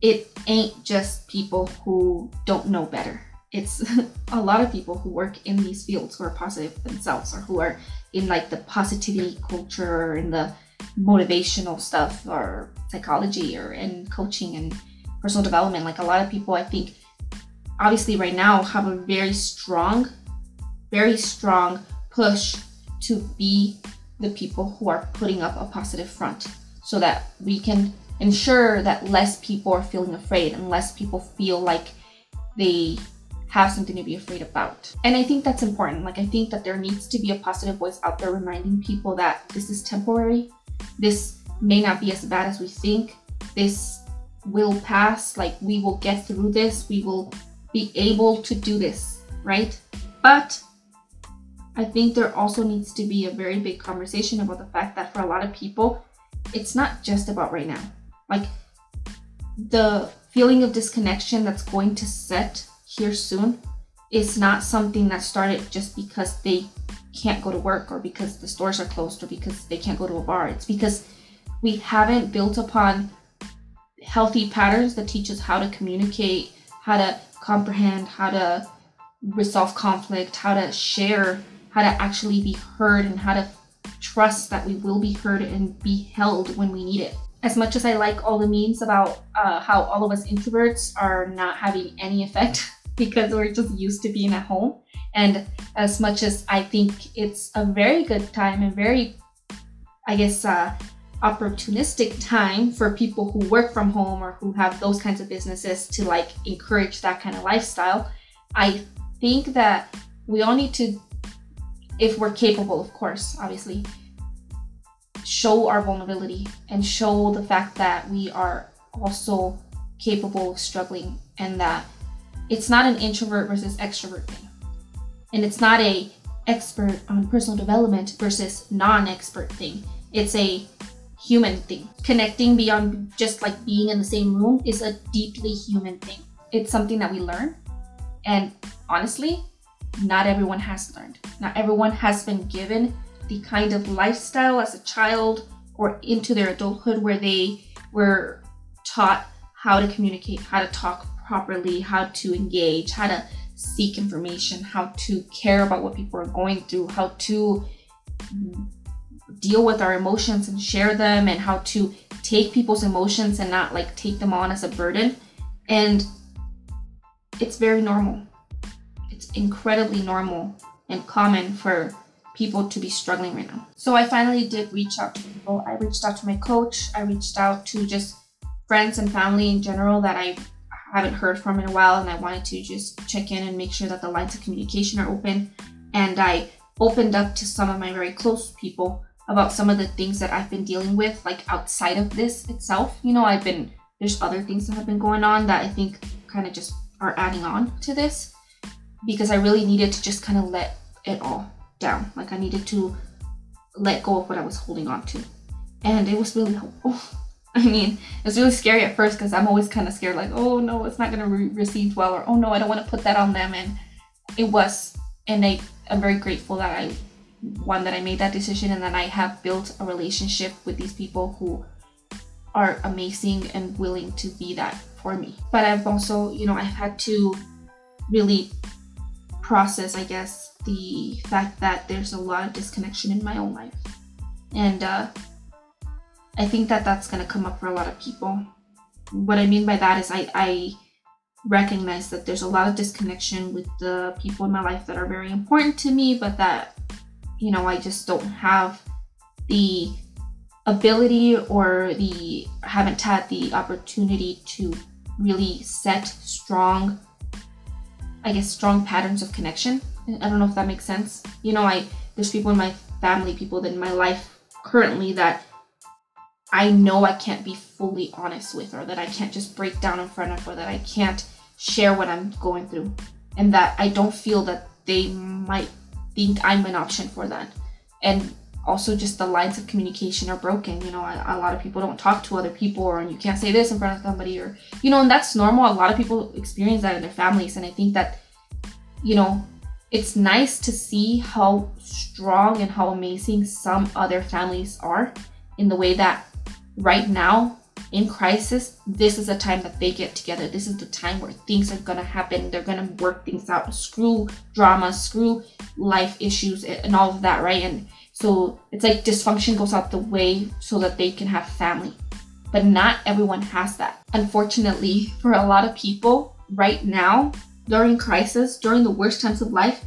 it 0.00 0.30
ain't 0.46 0.84
just 0.84 1.26
people 1.28 1.66
who 1.84 2.30
don't 2.44 2.68
know 2.68 2.84
better. 2.84 3.20
It's 3.52 3.84
a 4.32 4.40
lot 4.40 4.60
of 4.60 4.70
people 4.70 4.98
who 4.98 5.10
work 5.10 5.46
in 5.46 5.56
these 5.56 5.84
fields 5.84 6.16
who 6.16 6.24
are 6.24 6.30
positive 6.30 6.82
themselves 6.84 7.34
or 7.34 7.40
who 7.40 7.60
are 7.60 7.78
in 8.12 8.28
like 8.28 8.50
the 8.50 8.58
positivity 8.58 9.38
culture 9.48 10.16
in 10.16 10.30
the 10.30 10.52
motivational 10.98 11.80
stuff 11.80 12.26
or 12.26 12.70
psychology 12.88 13.56
or 13.56 13.72
in 13.72 14.06
coaching 14.08 14.56
and 14.56 14.74
personal 15.20 15.44
development. 15.44 15.84
Like 15.84 15.98
a 15.98 16.04
lot 16.04 16.22
of 16.22 16.30
people, 16.30 16.54
I 16.54 16.64
think, 16.64 16.94
obviously 17.80 18.16
right 18.16 18.34
now 18.34 18.62
have 18.62 18.86
a 18.86 18.96
very 18.96 19.32
strong 19.32 20.08
very 20.90 21.16
strong 21.16 21.84
push 22.10 22.56
to 23.00 23.16
be 23.38 23.78
the 24.20 24.30
people 24.30 24.76
who 24.78 24.88
are 24.88 25.08
putting 25.12 25.42
up 25.42 25.54
a 25.60 25.64
positive 25.66 26.08
front 26.08 26.46
so 26.82 26.98
that 26.98 27.30
we 27.44 27.60
can 27.60 27.92
ensure 28.20 28.82
that 28.82 29.08
less 29.08 29.38
people 29.44 29.72
are 29.72 29.82
feeling 29.82 30.14
afraid 30.14 30.52
and 30.52 30.68
less 30.68 30.92
people 30.92 31.20
feel 31.20 31.60
like 31.60 31.88
they 32.56 32.98
have 33.48 33.70
something 33.70 33.96
to 33.96 34.02
be 34.02 34.16
afraid 34.16 34.42
about. 34.42 34.94
And 35.04 35.16
I 35.16 35.22
think 35.22 35.44
that's 35.44 35.62
important. 35.62 36.04
Like, 36.04 36.18
I 36.18 36.26
think 36.26 36.50
that 36.50 36.64
there 36.64 36.76
needs 36.76 37.06
to 37.08 37.18
be 37.18 37.30
a 37.30 37.36
positive 37.36 37.76
voice 37.76 38.00
out 38.02 38.18
there 38.18 38.32
reminding 38.32 38.82
people 38.82 39.14
that 39.16 39.48
this 39.50 39.70
is 39.70 39.82
temporary. 39.82 40.50
This 40.98 41.38
may 41.60 41.80
not 41.80 42.00
be 42.00 42.12
as 42.12 42.24
bad 42.24 42.46
as 42.46 42.60
we 42.60 42.68
think. 42.68 43.16
This 43.54 44.00
will 44.46 44.78
pass. 44.80 45.36
Like, 45.36 45.54
we 45.62 45.80
will 45.80 45.96
get 45.96 46.26
through 46.26 46.52
this. 46.52 46.88
We 46.88 47.02
will 47.02 47.32
be 47.72 47.92
able 47.94 48.42
to 48.42 48.54
do 48.54 48.78
this, 48.78 49.22
right? 49.44 49.78
But 50.22 50.60
I 51.78 51.84
think 51.84 52.16
there 52.16 52.34
also 52.34 52.64
needs 52.64 52.92
to 52.94 53.04
be 53.04 53.26
a 53.26 53.30
very 53.30 53.60
big 53.60 53.78
conversation 53.78 54.40
about 54.40 54.58
the 54.58 54.66
fact 54.66 54.96
that 54.96 55.14
for 55.14 55.20
a 55.20 55.26
lot 55.26 55.44
of 55.44 55.52
people, 55.52 56.04
it's 56.52 56.74
not 56.74 57.04
just 57.04 57.28
about 57.28 57.52
right 57.52 57.68
now. 57.68 57.80
Like 58.28 58.46
the 59.56 60.10
feeling 60.30 60.64
of 60.64 60.72
disconnection 60.72 61.44
that's 61.44 61.62
going 61.62 61.94
to 61.94 62.04
set 62.04 62.66
here 62.84 63.14
soon 63.14 63.62
is 64.10 64.36
not 64.36 64.64
something 64.64 65.08
that 65.08 65.22
started 65.22 65.70
just 65.70 65.94
because 65.94 66.42
they 66.42 66.66
can't 67.16 67.44
go 67.44 67.52
to 67.52 67.58
work 67.58 67.92
or 67.92 68.00
because 68.00 68.38
the 68.38 68.48
stores 68.48 68.80
are 68.80 68.86
closed 68.86 69.22
or 69.22 69.28
because 69.28 69.66
they 69.66 69.78
can't 69.78 70.00
go 70.00 70.08
to 70.08 70.16
a 70.16 70.20
bar. 70.20 70.48
It's 70.48 70.64
because 70.64 71.06
we 71.62 71.76
haven't 71.76 72.32
built 72.32 72.58
upon 72.58 73.08
healthy 74.02 74.50
patterns 74.50 74.96
that 74.96 75.06
teach 75.06 75.30
us 75.30 75.38
how 75.38 75.60
to 75.60 75.68
communicate, 75.68 76.50
how 76.82 76.96
to 76.96 77.20
comprehend, 77.40 78.08
how 78.08 78.30
to 78.30 78.66
resolve 79.22 79.76
conflict, 79.76 80.34
how 80.34 80.54
to 80.54 80.72
share 80.72 81.40
how 81.70 81.82
to 81.82 82.02
actually 82.02 82.42
be 82.42 82.52
heard 82.52 83.04
and 83.04 83.18
how 83.18 83.34
to 83.34 83.48
trust 84.00 84.50
that 84.50 84.66
we 84.66 84.74
will 84.76 85.00
be 85.00 85.12
heard 85.12 85.42
and 85.42 85.80
be 85.82 86.04
held 86.04 86.56
when 86.56 86.70
we 86.70 86.84
need 86.84 87.00
it. 87.00 87.14
As 87.42 87.56
much 87.56 87.76
as 87.76 87.84
I 87.84 87.94
like 87.94 88.24
all 88.24 88.38
the 88.38 88.48
memes 88.48 88.82
about 88.82 89.24
uh, 89.36 89.60
how 89.60 89.82
all 89.82 90.04
of 90.04 90.12
us 90.12 90.26
introverts 90.26 90.92
are 91.00 91.26
not 91.26 91.56
having 91.56 91.94
any 91.98 92.22
effect 92.24 92.70
because 92.96 93.32
we're 93.32 93.52
just 93.52 93.76
used 93.78 94.02
to 94.02 94.08
being 94.08 94.32
at 94.32 94.44
home, 94.44 94.80
and 95.14 95.46
as 95.76 96.00
much 96.00 96.22
as 96.22 96.44
I 96.48 96.62
think 96.62 97.16
it's 97.16 97.52
a 97.54 97.64
very 97.64 98.04
good 98.04 98.32
time 98.32 98.62
and 98.62 98.74
very, 98.74 99.14
I 100.06 100.16
guess, 100.16 100.44
uh, 100.44 100.76
opportunistic 101.22 102.16
time 102.20 102.70
for 102.70 102.94
people 102.94 103.30
who 103.30 103.40
work 103.48 103.72
from 103.72 103.90
home 103.90 104.22
or 104.22 104.32
who 104.32 104.52
have 104.52 104.78
those 104.78 105.02
kinds 105.02 105.20
of 105.20 105.28
businesses 105.28 105.88
to 105.88 106.04
like 106.04 106.28
encourage 106.46 107.00
that 107.00 107.20
kind 107.20 107.36
of 107.36 107.42
lifestyle, 107.42 108.10
I 108.54 108.80
think 109.20 109.46
that 109.46 109.96
we 110.26 110.42
all 110.42 110.54
need 110.54 110.74
to 110.74 111.00
if 111.98 112.18
we're 112.18 112.32
capable, 112.32 112.80
of 112.80 112.92
course, 112.92 113.36
obviously, 113.40 113.84
show 115.24 115.68
our 115.68 115.82
vulnerability 115.82 116.46
and 116.68 116.84
show 116.84 117.32
the 117.32 117.42
fact 117.42 117.74
that 117.76 118.08
we 118.08 118.30
are 118.30 118.70
also 118.94 119.58
capable 119.98 120.52
of 120.52 120.58
struggling 120.58 121.18
and 121.38 121.60
that 121.60 121.84
it's 122.48 122.70
not 122.70 122.86
an 122.86 122.96
introvert 122.96 123.48
versus 123.48 123.76
extrovert 123.76 124.26
thing. 124.26 124.48
And 125.32 125.44
it's 125.44 125.60
not 125.60 125.80
a 125.80 126.10
expert 126.46 126.98
on 127.08 127.28
personal 127.28 127.58
development 127.58 128.16
versus 128.18 128.70
non-expert 128.70 129.52
thing. 129.52 129.82
It's 130.12 130.34
a 130.34 130.66
human 131.22 131.56
thing. 131.56 131.88
Connecting 132.04 132.56
beyond 132.56 133.12
just 133.18 133.42
like 133.42 133.62
being 133.66 133.90
in 133.90 133.98
the 133.98 134.04
same 134.04 134.34
room 134.34 134.62
is 134.64 134.80
a 134.80 134.94
deeply 135.12 135.50
human 135.50 135.98
thing. 135.98 136.20
It's 136.52 136.70
something 136.70 136.98
that 137.00 137.12
we 137.12 137.20
learn. 137.20 137.56
And 138.24 138.52
honestly, 138.88 139.44
not 140.02 140.26
everyone 140.26 140.60
has 140.60 140.94
learned. 140.96 141.18
Not 141.40 141.56
everyone 141.56 141.92
has 141.92 142.24
been 142.24 142.46
given 142.48 142.96
the 143.28 143.40
kind 143.40 143.72
of 143.72 143.88
lifestyle 143.88 144.60
as 144.60 144.74
a 144.74 144.82
child 144.84 145.48
or 145.74 146.00
into 146.02 146.34
their 146.34 146.48
adulthood 146.48 147.02
where 147.02 147.18
they 147.18 147.64
were 147.92 148.42
taught 148.84 149.26
how 149.54 149.80
to 149.80 149.88
communicate, 149.88 150.40
how 150.40 150.60
to 150.60 150.68
talk 150.68 151.06
properly, 151.26 151.80
how 151.80 152.06
to 152.06 152.34
engage, 152.34 152.92
how 152.92 153.06
to 153.06 153.22
seek 153.54 153.98
information, 153.98 154.62
how 154.62 154.86
to 154.96 155.22
care 155.24 155.64
about 155.64 155.82
what 155.82 155.94
people 155.94 156.20
are 156.20 156.26
going 156.26 156.60
through, 156.62 156.88
how 156.88 157.08
to 157.18 157.64
deal 159.40 159.64
with 159.64 159.82
our 159.82 159.94
emotions 159.94 160.48
and 160.48 160.60
share 160.60 160.94
them, 160.94 161.28
and 161.28 161.40
how 161.40 161.58
to 161.58 161.94
take 162.22 162.52
people's 162.52 162.84
emotions 162.84 163.40
and 163.40 163.50
not 163.50 163.74
like 163.74 163.94
take 163.96 164.18
them 164.18 164.32
on 164.32 164.50
as 164.50 164.64
a 164.64 164.68
burden. 164.68 165.16
And 165.68 166.04
it's 167.40 167.56
very 167.56 167.82
normal 167.82 168.22
incredibly 169.34 170.02
normal 170.02 170.54
and 170.88 171.06
common 171.06 171.52
for 171.52 171.94
people 172.34 172.68
to 172.68 172.78
be 172.78 172.88
struggling 172.88 173.34
right 173.34 173.48
now. 173.48 173.66
So 173.76 173.96
I 173.96 174.04
finally 174.04 174.48
did 174.48 174.72
reach 174.72 174.98
out 175.00 175.14
to 175.16 175.22
people. 175.22 175.64
I 175.66 175.74
reached 175.74 176.04
out 176.04 176.16
to 176.18 176.26
my 176.26 176.36
coach. 176.36 176.88
I 176.94 177.02
reached 177.02 177.38
out 177.38 177.66
to 177.66 177.86
just 177.86 178.16
friends 178.68 178.98
and 178.98 179.10
family 179.10 179.50
in 179.50 179.60
general 179.60 180.00
that 180.02 180.16
I 180.16 180.36
haven't 180.92 181.14
heard 181.14 181.38
from 181.38 181.58
in 181.58 181.68
a 181.68 181.72
while 181.72 182.00
and 182.00 182.08
I 182.08 182.16
wanted 182.16 182.44
to 182.46 182.62
just 182.62 183.06
check 183.08 183.30
in 183.32 183.46
and 183.46 183.56
make 183.56 183.72
sure 183.72 183.88
that 183.88 184.00
the 184.00 184.08
lines 184.08 184.34
of 184.34 184.42
communication 184.42 185.00
are 185.00 185.10
open. 185.10 185.52
And 185.94 186.18
I 186.18 186.48
opened 186.80 187.14
up 187.16 187.34
to 187.34 187.46
some 187.46 187.68
of 187.68 187.80
my 187.80 187.92
very 187.92 188.12
close 188.12 188.52
people 188.52 189.04
about 189.28 189.52
some 189.52 189.68
of 189.68 189.76
the 189.76 189.88
things 189.88 190.18
that 190.20 190.32
I've 190.32 190.48
been 190.48 190.64
dealing 190.64 190.96
with, 190.96 191.22
like 191.24 191.40
outside 191.52 191.98
of 191.98 192.14
this 192.14 192.48
itself. 192.48 192.98
You 193.02 193.12
know, 193.12 193.24
I've 193.24 193.44
been, 193.44 193.70
there's 193.98 194.22
other 194.22 194.42
things 194.42 194.66
that 194.66 194.74
have 194.74 194.86
been 194.86 194.98
going 194.98 195.24
on 195.24 195.46
that 195.48 195.64
I 195.64 195.68
think 195.68 195.98
kind 196.28 196.46
of 196.46 196.52
just 196.52 196.72
are 197.00 197.14
adding 197.16 197.44
on 197.44 197.78
to 197.80 197.94
this 197.94 198.34
because 199.06 199.30
I 199.30 199.36
really 199.36 199.64
needed 199.64 199.92
to 199.92 200.02
just 200.02 200.22
kind 200.22 200.38
of 200.38 200.46
let 200.46 200.76
it 201.04 201.20
all 201.22 201.50
down. 201.78 202.12
Like 202.16 202.32
I 202.32 202.38
needed 202.38 202.66
to 202.68 202.96
let 203.76 204.02
go 204.02 204.20
of 204.20 204.28
what 204.28 204.38
I 204.38 204.44
was 204.44 204.56
holding 204.56 204.88
on 204.88 205.02
to. 205.06 205.20
And 205.82 206.08
it 206.08 206.18
was 206.18 206.34
really 206.34 206.54
helpful. 206.54 206.96
I 207.54 207.64
mean, 207.64 207.92
it 207.92 208.24
was 208.24 208.36
really 208.36 208.50
scary 208.50 208.82
at 208.82 208.94
first 208.94 209.18
because 209.18 209.32
I'm 209.32 209.48
always 209.48 209.68
kind 209.68 209.88
of 209.88 209.94
scared, 209.94 210.16
like, 210.16 210.30
oh 210.32 210.60
no, 210.60 210.84
it's 210.84 210.98
not 210.98 211.10
going 211.10 211.22
to 211.22 211.36
be 211.36 211.48
received 211.48 211.96
well, 211.96 212.14
or 212.14 212.24
oh 212.26 212.36
no, 212.36 212.50
I 212.50 212.58
don't 212.58 212.68
want 212.68 212.84
to 212.84 212.90
put 212.90 213.02
that 213.04 213.16
on 213.16 213.32
them. 213.32 213.54
And 213.54 213.78
it 214.36 214.44
was. 214.44 214.96
And 215.26 215.44
I, 215.44 215.60
I'm 215.90 216.00
very 216.00 216.18
grateful 216.18 216.56
that 216.56 216.78
I, 216.78 216.92
one, 217.64 217.84
that 217.84 217.94
I 217.94 218.00
made 218.00 218.18
that 218.18 218.32
decision 218.32 218.70
and 218.70 218.82
that 218.82 218.94
I 218.94 219.02
have 219.02 219.42
built 219.42 219.76
a 219.80 219.84
relationship 219.84 220.52
with 220.64 220.76
these 220.76 220.92
people 220.92 221.36
who 221.38 221.64
are 222.54 222.80
amazing 222.84 223.50
and 223.52 223.78
willing 223.78 224.12
to 224.12 224.28
be 224.28 224.54
that 224.54 224.74
for 225.02 225.14
me. 225.14 225.34
But 225.52 225.64
I've 225.64 225.86
also, 225.86 226.32
you 226.32 226.46
know, 226.46 226.54
I've 226.54 226.64
had 226.64 226.98
to 227.00 227.34
really 228.10 228.50
process, 229.48 229.96
I 229.96 230.04
guess, 230.04 230.54
the 230.66 231.18
fact 231.24 231.58
that 231.60 231.88
there's 231.88 232.12
a 232.12 232.20
lot 232.20 232.46
of 232.46 232.52
disconnection 232.52 233.10
in 233.10 233.24
my 233.24 233.38
own 233.38 233.54
life. 233.54 233.72
And 234.54 234.84
uh, 234.84 235.06
I 236.36 236.44
think 236.44 236.68
that 236.68 236.84
that's 236.84 237.08
going 237.08 237.22
to 237.24 237.28
come 237.28 237.46
up 237.46 237.58
for 237.58 237.68
a 237.68 237.72
lot 237.72 237.88
of 237.88 237.98
people. 237.98 238.44
What 239.10 239.38
I 239.38 239.46
mean 239.46 239.64
by 239.64 239.78
that 239.78 239.98
is 239.98 240.10
I, 240.10 240.28
I 240.34 240.72
recognize 241.46 242.10
that 242.10 242.26
there's 242.26 242.42
a 242.42 242.46
lot 242.46 242.68
of 242.68 242.74
disconnection 242.74 243.54
with 243.54 243.66
the 243.80 244.14
people 244.20 244.44
in 244.44 244.52
my 244.52 244.60
life 244.60 244.84
that 244.84 244.98
are 244.98 245.06
very 245.06 245.32
important 245.32 245.78
to 245.78 245.90
me, 245.92 246.18
but 246.18 246.36
that, 246.36 246.78
you 247.38 247.50
know, 247.50 247.66
I 247.66 247.78
just 247.78 248.06
don't 248.06 248.20
have 248.20 248.82
the 249.48 249.90
ability 250.66 251.38
or 251.38 251.94
the 251.94 252.46
haven't 252.64 253.00
had 253.00 253.26
the 253.30 253.54
opportunity 253.54 254.40
to 254.44 254.74
really 255.18 255.62
set 255.62 256.06
strong 256.06 257.00
i 258.28 258.32
guess 258.32 258.50
strong 258.50 258.84
patterns 258.84 259.22
of 259.22 259.32
connection. 259.32 259.80
I 260.20 260.28
don't 260.28 260.38
know 260.38 260.44
if 260.46 260.54
that 260.54 260.66
makes 260.66 260.84
sense. 260.84 261.22
You 261.42 261.52
know 261.52 261.62
i 261.62 261.84
there's 262.14 262.30
people 262.30 262.50
in 262.50 262.58
my 262.58 262.72
family 263.00 263.34
people 263.34 263.64
in 263.64 263.78
my 263.78 263.92
life 263.92 264.38
currently 264.64 265.12
that 265.12 265.42
i 266.52 266.70
know 266.70 267.04
i 267.04 267.12
can't 267.12 267.44
be 267.44 267.54
fully 267.54 268.10
honest 268.14 268.54
with 268.54 268.74
or 268.74 268.84
that 268.84 268.98
i 268.98 269.06
can't 269.06 269.32
just 269.32 269.54
break 269.54 269.80
down 269.80 270.00
in 270.00 270.08
front 270.08 270.32
of 270.32 270.48
or 270.48 270.54
that 270.56 270.68
i 270.68 270.78
can't 270.78 271.26
share 271.56 271.94
what 271.94 272.08
i'm 272.08 272.30
going 272.40 272.68
through. 272.68 272.92
And 273.36 273.54
that 273.54 273.74
i 273.78 273.88
don't 273.88 274.14
feel 274.14 274.42
that 274.44 274.68
they 274.84 275.08
might 275.08 275.70
think 276.14 276.38
i'm 276.44 276.66
an 276.66 276.74
option 276.74 277.08
for 277.08 277.28
that. 277.28 277.48
And 278.02 278.34
also 278.68 278.94
just 278.94 279.16
the 279.16 279.26
lines 279.26 279.56
of 279.56 279.66
communication 279.66 280.28
are 280.28 280.36
broken 280.36 280.80
you 280.82 280.90
know 280.90 281.00
a, 281.00 281.24
a, 281.28 281.38
lot 281.38 281.54
of 281.54 281.62
people 281.62 281.80
don't 281.80 281.98
talk 281.98 282.22
to 282.22 282.36
other 282.36 282.50
people 282.50 282.84
or 282.84 283.02
you 283.02 283.16
can't 283.16 283.38
say 283.38 283.50
this 283.50 283.72
in 283.72 283.78
front 283.78 283.96
of 283.96 284.02
somebody 284.02 284.38
or 284.38 284.56
you 284.82 284.90
know 284.90 285.00
and 285.00 285.10
that's 285.10 285.34
normal. 285.34 285.72
A 285.72 285.72
lot 285.72 285.90
of 285.90 285.96
people 285.96 286.32
experience 286.36 286.82
that 286.82 286.94
in 286.96 287.02
their 287.02 287.10
families 287.10 287.56
and 287.56 287.64
i 287.64 287.70
think 287.70 287.94
that 287.94 288.18
you 289.02 289.14
know 289.14 289.42
it's 289.90 290.16
nice 290.16 290.58
to 290.60 290.70
see 290.70 291.18
how 291.18 291.70
strong 291.78 292.60
and 292.60 292.70
how 292.70 292.88
amazing 292.90 293.42
some 293.44 293.90
other 293.96 294.20
families 294.22 294.78
are 294.80 295.14
in 295.56 295.68
the 295.68 295.76
way 295.76 295.94
that 295.94 296.26
right 296.76 297.08
now 297.08 297.58
in 297.92 298.06
crisis 298.06 298.76
this 298.86 299.16
is 299.18 299.28
a 299.28 299.38
time 299.38 299.62
that 299.62 299.78
they 299.80 299.92
get 299.92 300.14
together. 300.14 300.46
This 300.48 300.66
is 300.66 300.76
the 300.76 300.86
time 300.86 301.20
where 301.20 301.32
things 301.32 301.72
are 301.72 301.78
gonna 301.78 302.02
happen. 302.02 302.50
They're 302.50 302.62
gonna 302.62 302.90
work 302.98 303.24
things 303.24 303.48
out. 303.48 303.74
Screw 303.74 304.28
drama 304.54 304.92
screw 304.92 305.42
life 305.76 306.16
issues 306.20 306.64
and 306.64 306.94
all 306.94 307.10
of 307.10 307.22
that 307.22 307.42
right? 307.42 307.62
And 307.62 307.88
so 308.20 308.58
it's 308.72 308.82
like 308.82 309.04
dysfunction 309.04 309.56
goes 309.56 309.72
out 309.72 309.92
the 309.92 309.98
way 309.98 310.48
so 310.58 310.80
that 310.80 310.98
they 310.98 311.12
can 311.12 311.28
have 311.28 311.48
family. 311.50 311.92
But 312.50 312.64
not 312.64 312.98
everyone 313.06 313.42
has 313.42 313.76
that. 313.76 314.02
Unfortunately, 314.12 315.12
for 315.22 315.32
a 315.32 315.46
lot 315.46 315.64
of 315.64 315.76
people 315.76 316.36
right 316.50 316.84
now, 316.84 317.30
during 317.68 317.96
crisis, 317.96 318.58
during 318.58 318.82
the 318.82 318.90
worst 318.90 319.20
times 319.20 319.40
of 319.40 319.52
life, 319.52 319.84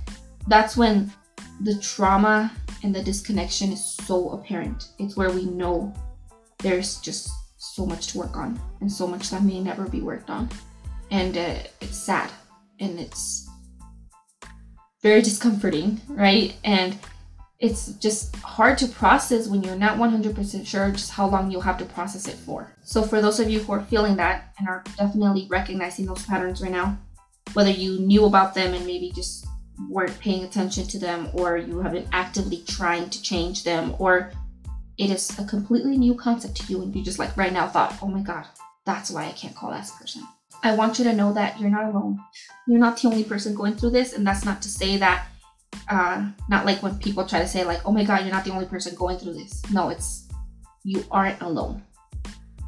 that's 0.48 0.78
when 0.78 1.12
the 1.60 1.78
trauma 1.80 2.54
and 2.84 2.96
the 2.96 3.04
disconnection 3.04 3.74
is 3.74 3.84
so 3.84 4.30
apparent. 4.30 4.90
It's 4.98 5.18
where 5.18 5.32
we 5.32 5.46
know 5.46 5.94
there's 6.60 7.02
just 7.02 7.30
so 7.58 7.86
much 7.86 8.08
to 8.08 8.20
work 8.20 8.38
on 8.38 8.58
and 8.80 8.90
so 8.90 9.08
much 9.08 9.30
that 9.32 9.44
may 9.44 9.60
never 9.60 9.90
be 9.90 10.00
worked 10.00 10.30
on. 10.30 10.50
And 11.10 11.38
uh, 11.38 11.56
it's 11.82 11.98
sad 11.98 12.32
and 12.80 12.98
it's 12.98 13.50
very 15.04 15.22
discomforting, 15.22 16.00
right? 16.08 16.56
And 16.64 16.98
it's 17.62 17.94
just 17.94 18.36
hard 18.38 18.76
to 18.80 18.88
process 18.88 19.48
when 19.48 19.64
you're 19.64 19.76
not 19.76 19.98
100% 19.98 20.66
sure 20.66 20.92
just 20.92 21.12
how 21.12 21.28
long 21.28 21.52
you'll 21.52 21.62
have 21.62 21.78
to 21.78 21.86
process 21.86 22.28
it 22.28 22.34
for. 22.34 22.76
So, 22.84 23.04
for 23.04 23.22
those 23.22 23.40
of 23.40 23.52
you 23.52 23.60
who 23.60 23.72
are 23.74 23.84
feeling 23.84 24.16
that 24.16 24.54
and 24.58 24.68
are 24.68 24.84
definitely 24.98 25.48
recognizing 25.48 26.08
those 26.08 26.26
patterns 26.26 26.60
right 26.60 26.72
now, 26.72 26.98
whether 27.54 27.70
you 27.70 28.00
knew 28.00 28.26
about 28.26 28.56
them 28.56 28.74
and 28.74 28.86
maybe 28.88 29.12
just 29.14 29.46
weren't 29.90 30.20
paying 30.20 30.44
attention 30.44 30.88
to 30.88 30.98
them, 30.98 31.30
or 31.34 31.56
you 31.56 31.80
have 31.80 31.92
been 31.92 32.10
actively 32.12 32.64
trying 32.68 33.12
to 33.12 33.22
change 33.22 33.64
them, 33.64 33.96
or 34.00 34.32
it 34.98 35.12
is 35.12 35.38
a 35.38 35.46
completely 35.46 35.98
new 35.98 36.16
concept 36.16 36.56
to 36.56 36.74
you 36.74 36.82
and 36.82 36.96
you 36.96 37.04
just 37.04 37.20
like 37.20 37.38
right 37.38 37.54
now 37.54 37.68
thought, 37.68 37.96
oh 38.02 38.08
my 38.08 38.22
God, 38.22 38.46
that's 38.86 39.12
why 39.12 39.26
I 39.26 39.32
can't 39.34 39.56
call 39.56 39.70
that 39.70 39.90
person. 40.00 40.24
I 40.64 40.76
want 40.76 40.98
you 40.98 41.06
to 41.06 41.14
know 41.14 41.32
that 41.34 41.60
you're 41.60 41.70
not 41.70 41.86
alone. 41.86 42.20
You're 42.68 42.80
not 42.80 43.00
the 43.00 43.08
only 43.08 43.24
person 43.24 43.54
going 43.54 43.76
through 43.76 43.92
this, 43.92 44.14
and 44.14 44.26
that's 44.26 44.46
not 44.46 44.64
to 44.64 44.70
say 44.70 44.98
that 44.98 45.28
uh, 45.90 46.30
not 46.50 46.66
like 46.66 46.82
when 46.84 46.98
people 47.00 47.26
try 47.26 47.40
to 47.40 47.48
say 47.48 47.64
like, 47.64 47.82
"Oh 47.86 47.92
my 47.92 48.04
God, 48.04 48.22
you're 48.22 48.34
not 48.34 48.46
the 48.46 48.54
only 48.54 48.66
person 48.66 48.96
going 48.96 49.18
through 49.18 49.34
this." 49.34 49.62
No, 49.72 49.90
it's 49.90 50.28
you 50.84 51.04
aren't 51.12 51.42
alone. 51.42 51.84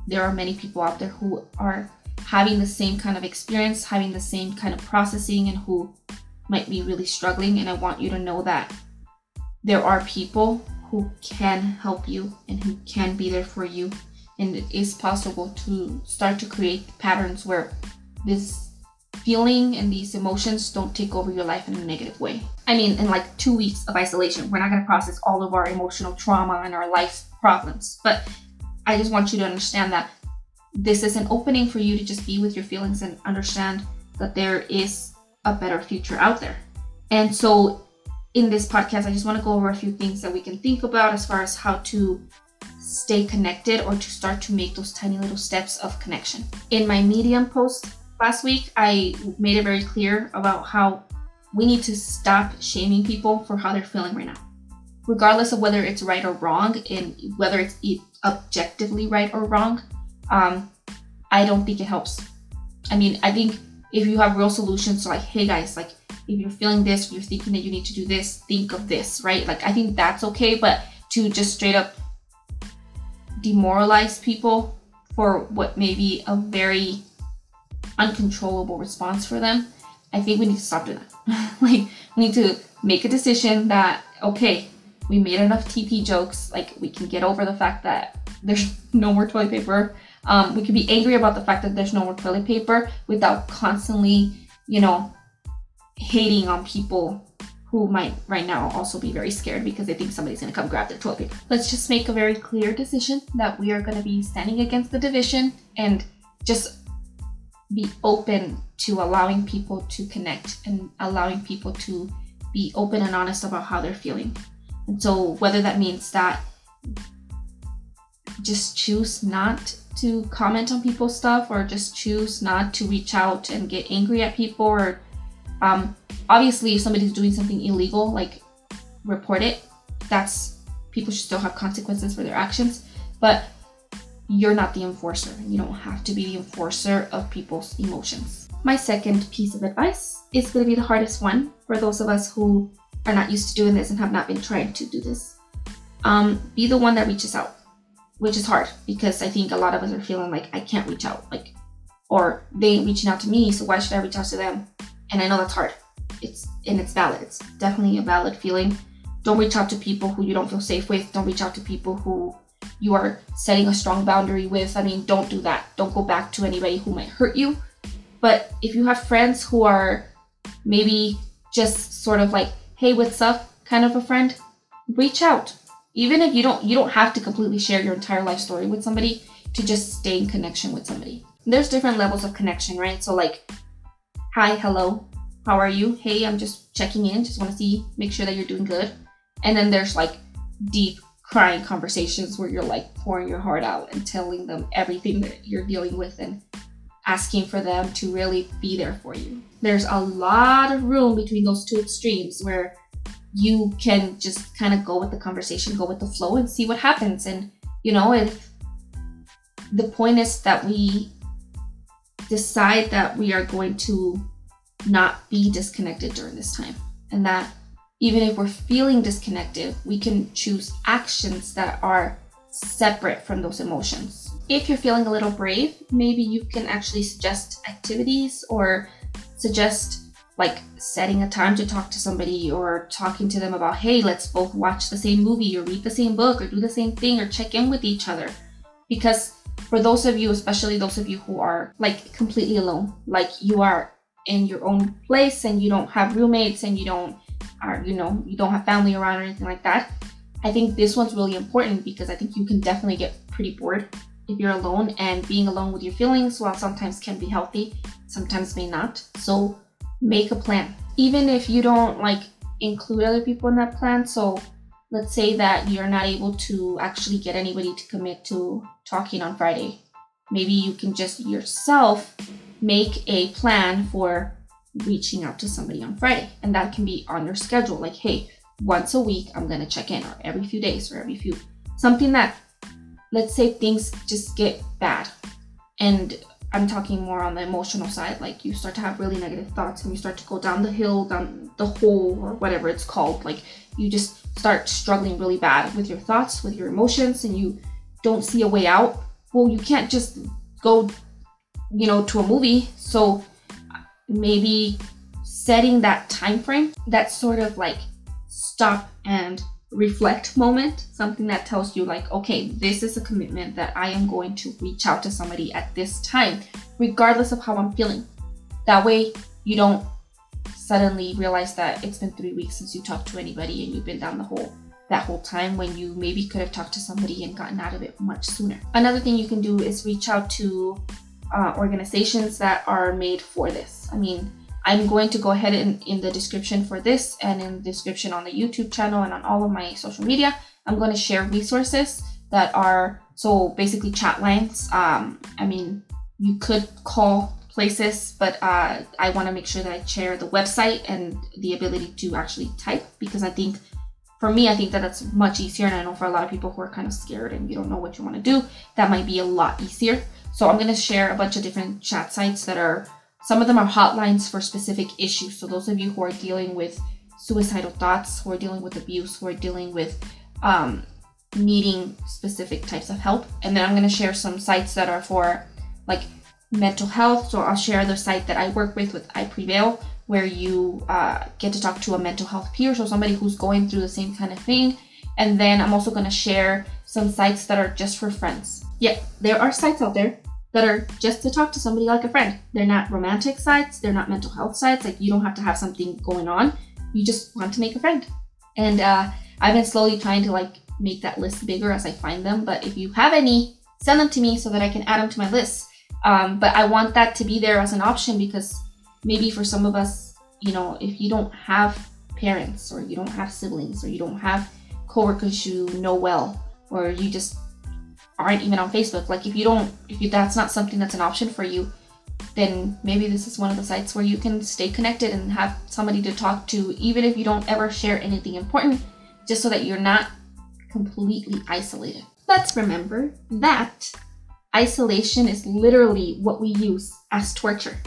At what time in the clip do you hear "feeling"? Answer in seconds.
19.18-19.78, 53.84-54.16, 66.50-66.86, 113.94-114.36, 150.02-150.32, 158.38-158.78, 218.48-219.02, 224.78-225.08, 317.74-318.06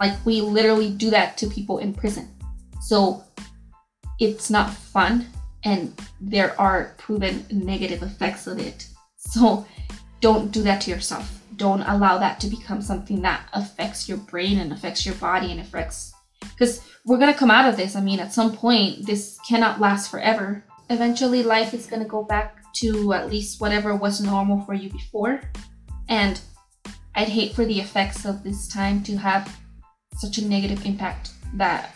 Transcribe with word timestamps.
Like 0.00 0.24
we 0.24 0.40
literally 0.40 0.90
do 0.90 1.10
that 1.10 1.36
to 1.38 1.46
people 1.46 1.78
in 1.78 1.94
prison. 1.94 2.28
So 2.82 3.24
it's 4.20 4.50
not 4.50 4.72
fun 4.72 5.26
and 5.64 5.98
there 6.20 6.58
are 6.60 6.94
proven 6.98 7.46
negative 7.50 8.02
effects 8.02 8.46
of 8.46 8.58
it 8.58 8.86
so 9.30 9.66
don't 10.20 10.52
do 10.52 10.62
that 10.62 10.80
to 10.82 10.90
yourself. 10.90 11.40
Don't 11.56 11.82
allow 11.82 12.18
that 12.18 12.40
to 12.40 12.46
become 12.48 12.82
something 12.82 13.22
that 13.22 13.48
affects 13.52 14.08
your 14.08 14.18
brain 14.18 14.58
and 14.58 14.72
affects 14.72 15.04
your 15.04 15.14
body 15.16 15.50
and 15.50 15.60
affects 15.60 16.12
because 16.40 16.82
we're 17.04 17.18
gonna 17.18 17.34
come 17.34 17.50
out 17.50 17.68
of 17.68 17.76
this. 17.76 17.96
I 17.96 18.00
mean, 18.00 18.20
at 18.20 18.32
some 18.32 18.56
point, 18.56 19.06
this 19.06 19.38
cannot 19.48 19.80
last 19.80 20.10
forever. 20.10 20.64
Eventually, 20.90 21.42
life 21.42 21.74
is 21.74 21.86
gonna 21.86 22.04
go 22.04 22.22
back 22.22 22.62
to 22.74 23.12
at 23.12 23.30
least 23.30 23.60
whatever 23.60 23.94
was 23.94 24.20
normal 24.20 24.60
for 24.62 24.74
you 24.74 24.90
before. 24.90 25.40
And 26.08 26.40
I'd 27.14 27.28
hate 27.28 27.54
for 27.54 27.64
the 27.64 27.80
effects 27.80 28.24
of 28.24 28.42
this 28.42 28.68
time 28.68 29.02
to 29.04 29.16
have 29.16 29.58
such 30.16 30.38
a 30.38 30.46
negative 30.46 30.84
impact 30.86 31.30
that 31.54 31.94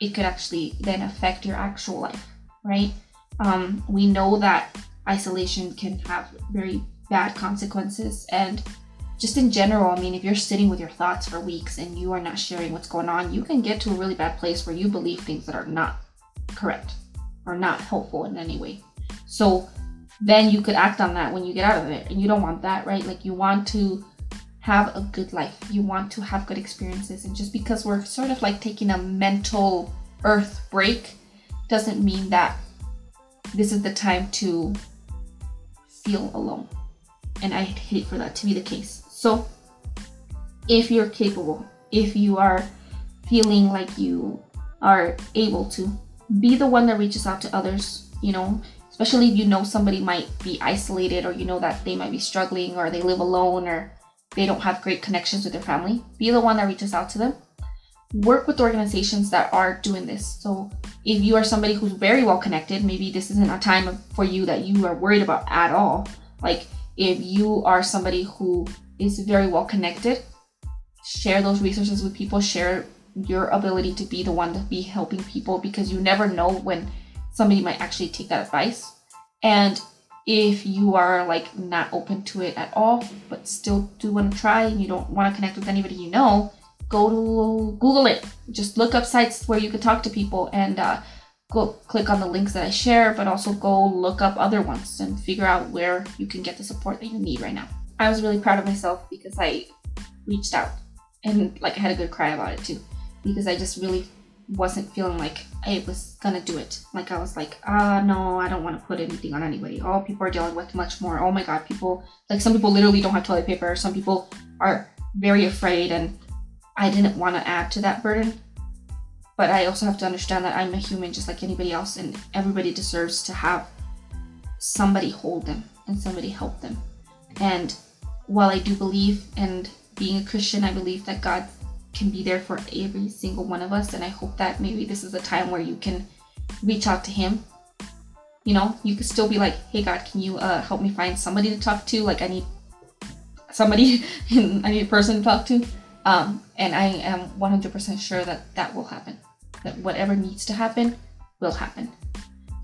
it 0.00 0.14
could 0.14 0.24
actually 0.24 0.74
then 0.80 1.02
affect 1.02 1.44
your 1.44 1.56
actual 1.56 2.00
life, 2.00 2.26
right? 2.64 2.92
Um, 3.38 3.82
we 3.88 4.06
know 4.06 4.38
that 4.38 4.76
isolation 5.08 5.74
can 5.74 5.98
have 6.00 6.30
very 6.52 6.82
bad 7.08 7.34
consequences 7.34 8.26
and 8.30 8.62
just 9.20 9.36
in 9.36 9.50
general, 9.50 9.90
I 9.90 10.00
mean, 10.00 10.14
if 10.14 10.24
you're 10.24 10.34
sitting 10.34 10.70
with 10.70 10.80
your 10.80 10.88
thoughts 10.88 11.28
for 11.28 11.40
weeks 11.40 11.76
and 11.76 11.98
you 11.98 12.10
are 12.12 12.20
not 12.20 12.38
sharing 12.38 12.72
what's 12.72 12.88
going 12.88 13.10
on, 13.10 13.34
you 13.34 13.42
can 13.42 13.60
get 13.60 13.78
to 13.82 13.90
a 13.90 13.94
really 13.94 14.14
bad 14.14 14.38
place 14.38 14.66
where 14.66 14.74
you 14.74 14.88
believe 14.88 15.20
things 15.20 15.44
that 15.44 15.54
are 15.54 15.66
not 15.66 15.96
correct 16.56 16.92
or 17.44 17.54
not 17.54 17.82
helpful 17.82 18.24
in 18.24 18.38
any 18.38 18.56
way. 18.56 18.80
So 19.26 19.68
then 20.22 20.48
you 20.48 20.62
could 20.62 20.74
act 20.74 21.02
on 21.02 21.12
that 21.14 21.34
when 21.34 21.44
you 21.44 21.52
get 21.52 21.70
out 21.70 21.84
of 21.84 21.90
it. 21.90 22.10
And 22.10 22.20
you 22.20 22.28
don't 22.28 22.40
want 22.40 22.62
that, 22.62 22.86
right? 22.86 23.04
Like 23.04 23.22
you 23.22 23.34
want 23.34 23.68
to 23.68 24.02
have 24.60 24.94
a 24.94 25.00
good 25.00 25.32
life. 25.32 25.56
You 25.70 25.82
want 25.82 26.12
to 26.12 26.20
have 26.20 26.46
good 26.46 26.58
experiences. 26.58 27.24
And 27.24 27.34
just 27.34 27.52
because 27.52 27.84
we're 27.84 28.04
sort 28.04 28.30
of 28.30 28.42
like 28.42 28.60
taking 28.60 28.90
a 28.90 28.98
mental 28.98 29.92
earth 30.24 30.60
break 30.70 31.16
doesn't 31.68 32.02
mean 32.02 32.30
that 32.30 32.56
this 33.54 33.72
is 33.72 33.82
the 33.82 33.92
time 33.92 34.30
to 34.32 34.74
feel 36.04 36.30
alone. 36.34 36.68
And 37.42 37.54
I 37.54 37.62
hate 37.62 38.06
for 38.06 38.18
that 38.18 38.34
to 38.36 38.46
be 38.46 38.54
the 38.54 38.60
case. 38.60 39.02
So, 39.10 39.46
if 40.68 40.90
you're 40.90 41.08
capable, 41.08 41.66
if 41.90 42.14
you 42.14 42.38
are 42.38 42.64
feeling 43.28 43.68
like 43.68 43.96
you 43.96 44.42
are 44.82 45.16
able 45.34 45.68
to, 45.70 45.90
be 46.38 46.54
the 46.54 46.66
one 46.66 46.86
that 46.86 46.98
reaches 46.98 47.26
out 47.26 47.40
to 47.40 47.56
others, 47.56 48.08
you 48.22 48.32
know, 48.32 48.60
especially 48.90 49.30
if 49.30 49.36
you 49.36 49.46
know 49.46 49.64
somebody 49.64 50.00
might 50.00 50.28
be 50.44 50.58
isolated 50.60 51.24
or 51.24 51.32
you 51.32 51.44
know 51.44 51.58
that 51.58 51.84
they 51.84 51.96
might 51.96 52.10
be 52.10 52.18
struggling 52.18 52.76
or 52.76 52.90
they 52.90 53.02
live 53.02 53.18
alone 53.18 53.66
or 53.66 53.90
they 54.34 54.46
don't 54.46 54.60
have 54.60 54.82
great 54.82 55.02
connections 55.02 55.44
with 55.44 55.52
their 55.52 55.62
family. 55.62 56.02
Be 56.18 56.30
the 56.30 56.40
one 56.40 56.56
that 56.56 56.68
reaches 56.68 56.94
out 56.94 57.10
to 57.10 57.18
them. 57.18 57.34
Work 58.14 58.46
with 58.46 58.60
organizations 58.60 59.30
that 59.30 59.52
are 59.52 59.80
doing 59.82 60.06
this. 60.06 60.26
So, 60.40 60.70
if 61.04 61.22
you 61.22 61.36
are 61.36 61.44
somebody 61.44 61.74
who's 61.74 61.92
very 61.92 62.24
well 62.24 62.38
connected, 62.38 62.84
maybe 62.84 63.10
this 63.10 63.30
isn't 63.30 63.50
a 63.50 63.58
time 63.58 63.98
for 64.14 64.24
you 64.24 64.44
that 64.46 64.64
you 64.64 64.86
are 64.86 64.94
worried 64.94 65.22
about 65.22 65.44
at 65.48 65.72
all. 65.72 66.08
Like, 66.42 66.66
if 66.96 67.20
you 67.20 67.64
are 67.64 67.82
somebody 67.82 68.24
who 68.24 68.66
is 69.00 69.18
very 69.20 69.48
well 69.48 69.64
connected. 69.64 70.22
Share 71.04 71.42
those 71.42 71.62
resources 71.62 72.04
with 72.04 72.14
people, 72.14 72.40
share 72.40 72.84
your 73.26 73.48
ability 73.48 73.94
to 73.94 74.04
be 74.04 74.22
the 74.22 74.30
one 74.30 74.52
to 74.52 74.60
be 74.60 74.82
helping 74.82 75.24
people 75.24 75.58
because 75.58 75.92
you 75.92 76.00
never 76.00 76.28
know 76.28 76.50
when 76.50 76.88
somebody 77.32 77.62
might 77.62 77.80
actually 77.80 78.10
take 78.10 78.28
that 78.28 78.44
advice. 78.44 78.92
And 79.42 79.80
if 80.30 80.64
you 80.64 80.94
are 80.94 81.26
like 81.26 81.58
not 81.58 81.92
open 81.92 82.22
to 82.22 82.40
it 82.40 82.56
at 82.56 82.72
all, 82.74 83.04
but 83.28 83.48
still 83.48 83.90
do 83.98 84.12
want 84.12 84.32
to 84.32 84.38
try 84.38 84.62
and 84.62 84.80
you 84.80 84.86
don't 84.86 85.10
want 85.10 85.28
to 85.28 85.34
connect 85.34 85.56
with 85.56 85.66
anybody 85.66 85.96
you 85.96 86.08
know, 86.08 86.52
go 86.88 87.10
to 87.10 87.76
Google 87.78 88.06
it. 88.06 88.24
Just 88.50 88.78
look 88.78 88.94
up 88.94 89.04
sites 89.04 89.48
where 89.48 89.58
you 89.58 89.70
can 89.70 89.80
talk 89.80 90.04
to 90.04 90.10
people 90.10 90.48
and 90.52 90.78
uh, 90.78 91.00
go 91.50 91.68
click 91.88 92.08
on 92.08 92.20
the 92.20 92.26
links 92.26 92.52
that 92.52 92.64
I 92.64 92.70
share, 92.70 93.12
but 93.12 93.26
also 93.26 93.52
go 93.52 93.86
look 93.86 94.22
up 94.22 94.36
other 94.36 94.62
ones 94.62 95.00
and 95.00 95.18
figure 95.18 95.46
out 95.46 95.70
where 95.70 96.04
you 96.16 96.26
can 96.26 96.42
get 96.42 96.56
the 96.56 96.64
support 96.64 97.00
that 97.00 97.06
you 97.06 97.18
need 97.18 97.40
right 97.40 97.54
now. 97.54 97.68
I 97.98 98.08
was 98.08 98.22
really 98.22 98.38
proud 98.38 98.60
of 98.60 98.66
myself 98.66 99.10
because 99.10 99.36
I 99.38 99.66
reached 100.26 100.54
out 100.54 100.70
and 101.24 101.60
like 101.60 101.76
I 101.76 101.80
had 101.80 101.92
a 101.92 101.96
good 101.96 102.12
cry 102.12 102.30
about 102.30 102.52
it 102.52 102.64
too 102.64 102.78
because 103.24 103.48
I 103.48 103.56
just 103.56 103.82
really 103.82 104.06
wasn't 104.50 104.92
feeling 104.92 105.18
like 105.18 105.44
I 105.64 105.84
was 105.86 106.16
gonna 106.22 106.40
do 106.40 106.58
it. 106.58 106.82
Like 106.92 107.12
I 107.12 107.18
was 107.18 107.36
like, 107.36 107.58
ah, 107.66 108.00
no, 108.00 108.38
I 108.40 108.48
don't 108.48 108.64
want 108.64 108.80
to 108.80 108.86
put 108.86 109.00
anything 109.00 109.34
on 109.34 109.42
anybody. 109.42 109.80
All 109.80 110.02
people 110.02 110.26
are 110.26 110.30
dealing 110.30 110.54
with 110.54 110.74
much 110.74 111.00
more. 111.00 111.20
Oh 111.20 111.30
my 111.30 111.44
god, 111.44 111.66
people 111.66 112.04
like 112.28 112.40
some 112.40 112.52
people 112.52 112.70
literally 112.72 113.00
don't 113.00 113.12
have 113.12 113.24
toilet 113.24 113.46
paper. 113.46 113.76
Some 113.76 113.94
people 113.94 114.28
are 114.60 114.90
very 115.14 115.46
afraid, 115.46 115.92
and 115.92 116.18
I 116.76 116.90
didn't 116.90 117.16
want 117.16 117.36
to 117.36 117.46
add 117.46 117.70
to 117.72 117.80
that 117.82 118.02
burden. 118.02 118.40
But 119.36 119.50
I 119.50 119.66
also 119.66 119.86
have 119.86 119.98
to 119.98 120.06
understand 120.06 120.44
that 120.44 120.56
I'm 120.56 120.74
a 120.74 120.78
human 120.78 121.12
just 121.12 121.28
like 121.28 121.42
anybody 121.42 121.72
else, 121.72 121.96
and 121.96 122.18
everybody 122.34 122.72
deserves 122.74 123.22
to 123.24 123.32
have 123.32 123.68
somebody 124.58 125.10
hold 125.10 125.46
them 125.46 125.64
and 125.86 125.98
somebody 125.98 126.28
help 126.28 126.60
them. 126.60 126.76
And 127.40 127.74
while 128.26 128.50
I 128.50 128.58
do 128.58 128.74
believe 128.74 129.24
and 129.36 129.68
being 129.96 130.20
a 130.20 130.24
Christian, 130.24 130.64
I 130.64 130.72
believe 130.72 131.04
that 131.06 131.22
God 131.22 131.48
can 131.92 132.10
be 132.10 132.22
there 132.22 132.40
for 132.40 132.58
every 132.74 133.08
single 133.08 133.44
one 133.44 133.62
of 133.62 133.72
us. 133.72 133.94
And 133.94 134.04
I 134.04 134.08
hope 134.08 134.36
that 134.36 134.60
maybe 134.60 134.84
this 134.84 135.04
is 135.04 135.14
a 135.14 135.20
time 135.20 135.50
where 135.50 135.60
you 135.60 135.76
can 135.76 136.06
reach 136.62 136.86
out 136.86 137.04
to 137.04 137.10
Him. 137.10 137.44
You 138.44 138.54
know, 138.54 138.76
you 138.82 138.96
could 138.96 139.06
still 139.06 139.28
be 139.28 139.38
like, 139.38 139.54
hey, 139.70 139.82
God, 139.82 140.04
can 140.10 140.20
you 140.20 140.38
uh, 140.38 140.62
help 140.62 140.80
me 140.80 140.90
find 140.90 141.18
somebody 141.18 141.50
to 141.50 141.60
talk 141.60 141.86
to? 141.86 142.02
Like, 142.02 142.22
I 142.22 142.28
need 142.28 142.44
somebody, 143.52 144.04
I 144.30 144.70
need 144.70 144.82
a 144.82 144.86
person 144.86 145.16
to 145.18 145.22
talk 145.22 145.46
to. 145.46 145.64
Um, 146.04 146.42
and 146.56 146.74
I 146.74 146.86
am 146.86 147.28
100% 147.38 148.00
sure 148.00 148.24
that 148.24 148.54
that 148.54 148.74
will 148.74 148.84
happen. 148.84 149.18
That 149.64 149.76
whatever 149.78 150.16
needs 150.16 150.46
to 150.46 150.54
happen 150.54 150.96
will 151.40 151.52
happen. 151.52 151.92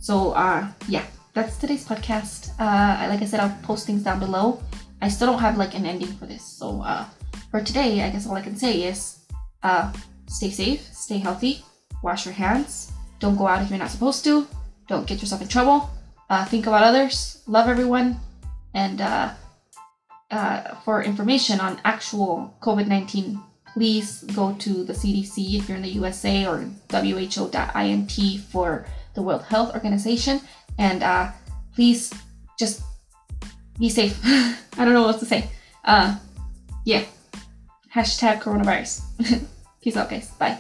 So, 0.01 0.33
uh, 0.33 0.69
yeah, 0.89 1.05
that's 1.35 1.59
today's 1.59 1.85
podcast. 1.87 2.51
Uh, 2.59 3.09
like 3.11 3.21
I 3.21 3.27
said, 3.27 3.41
I'll 3.41 3.55
post 3.63 3.87
things 3.87 4.03
down 4.03 4.19
below. 4.19 4.63
I 5.03 5.09
still 5.09 5.27
don't 5.27 5.41
have 5.41 5.59
like 5.59 5.75
an 5.75 5.85
ending 5.85 6.09
for 6.17 6.25
this. 6.25 6.43
So 6.43 6.81
uh, 6.83 7.05
for 7.51 7.61
today, 7.61 8.03
I 8.03 8.11
guess 8.11 8.27
all 8.27 8.37
I 8.37 8.43
can 8.43 8.57
say 8.57 8.85
is 8.85 9.19
uh, 9.63 9.93
stay 10.29 10.51
safe, 10.51 10.83
stay 10.93 11.19
healthy, 11.19 11.65
wash 12.03 12.25
your 12.25 12.35
hands, 12.35 12.93
don't 13.21 13.37
go 13.37 13.47
out 13.47 13.63
if 13.63 13.71
you're 13.71 13.79
not 13.79 13.91
supposed 13.91 14.25
to, 14.25 14.47
don't 14.89 15.07
get 15.07 15.21
yourself 15.21 15.43
in 15.43 15.49
trouble, 15.49 15.91
uh, 16.31 16.45
think 16.45 16.67
about 16.67 16.83
others, 16.83 17.43
love 17.47 17.69
everyone, 17.69 18.21
and 18.75 19.01
uh, 19.01 19.31
uh, 20.31 20.75
for 20.85 21.03
information 21.03 21.61
on 21.61 21.81
actual 21.85 22.55
COVID 22.61 22.87
19, 22.87 23.41
please 23.73 24.23
go 24.35 24.55
to 24.59 24.85
the 24.85 24.93
CDC 24.93 25.59
if 25.59 25.69
you're 25.69 25.77
in 25.77 25.83
the 25.83 25.97
USA 26.01 26.47
or 26.47 26.65
WHO.int 26.91 28.41
for 28.51 28.87
the 29.15 29.23
World 29.23 29.43
Health 29.45 29.75
Organization. 29.75 30.41
And 30.79 31.03
uh, 31.03 31.31
please 31.75 32.13
just 32.59 32.83
be 33.79 33.89
safe. 33.89 34.19
I 34.25 34.85
don't 34.85 34.95
know 34.95 35.03
what 35.03 35.13
else 35.13 35.21
to 35.21 35.27
say. 35.27 35.51
Uh, 35.85 36.17
yeah. 36.85 37.05
Hashtag 37.97 38.43
coronavirus. 38.43 39.01
Peace 39.81 39.97
out, 39.97 40.11
guys. 40.11 40.29
Bye. 40.37 40.59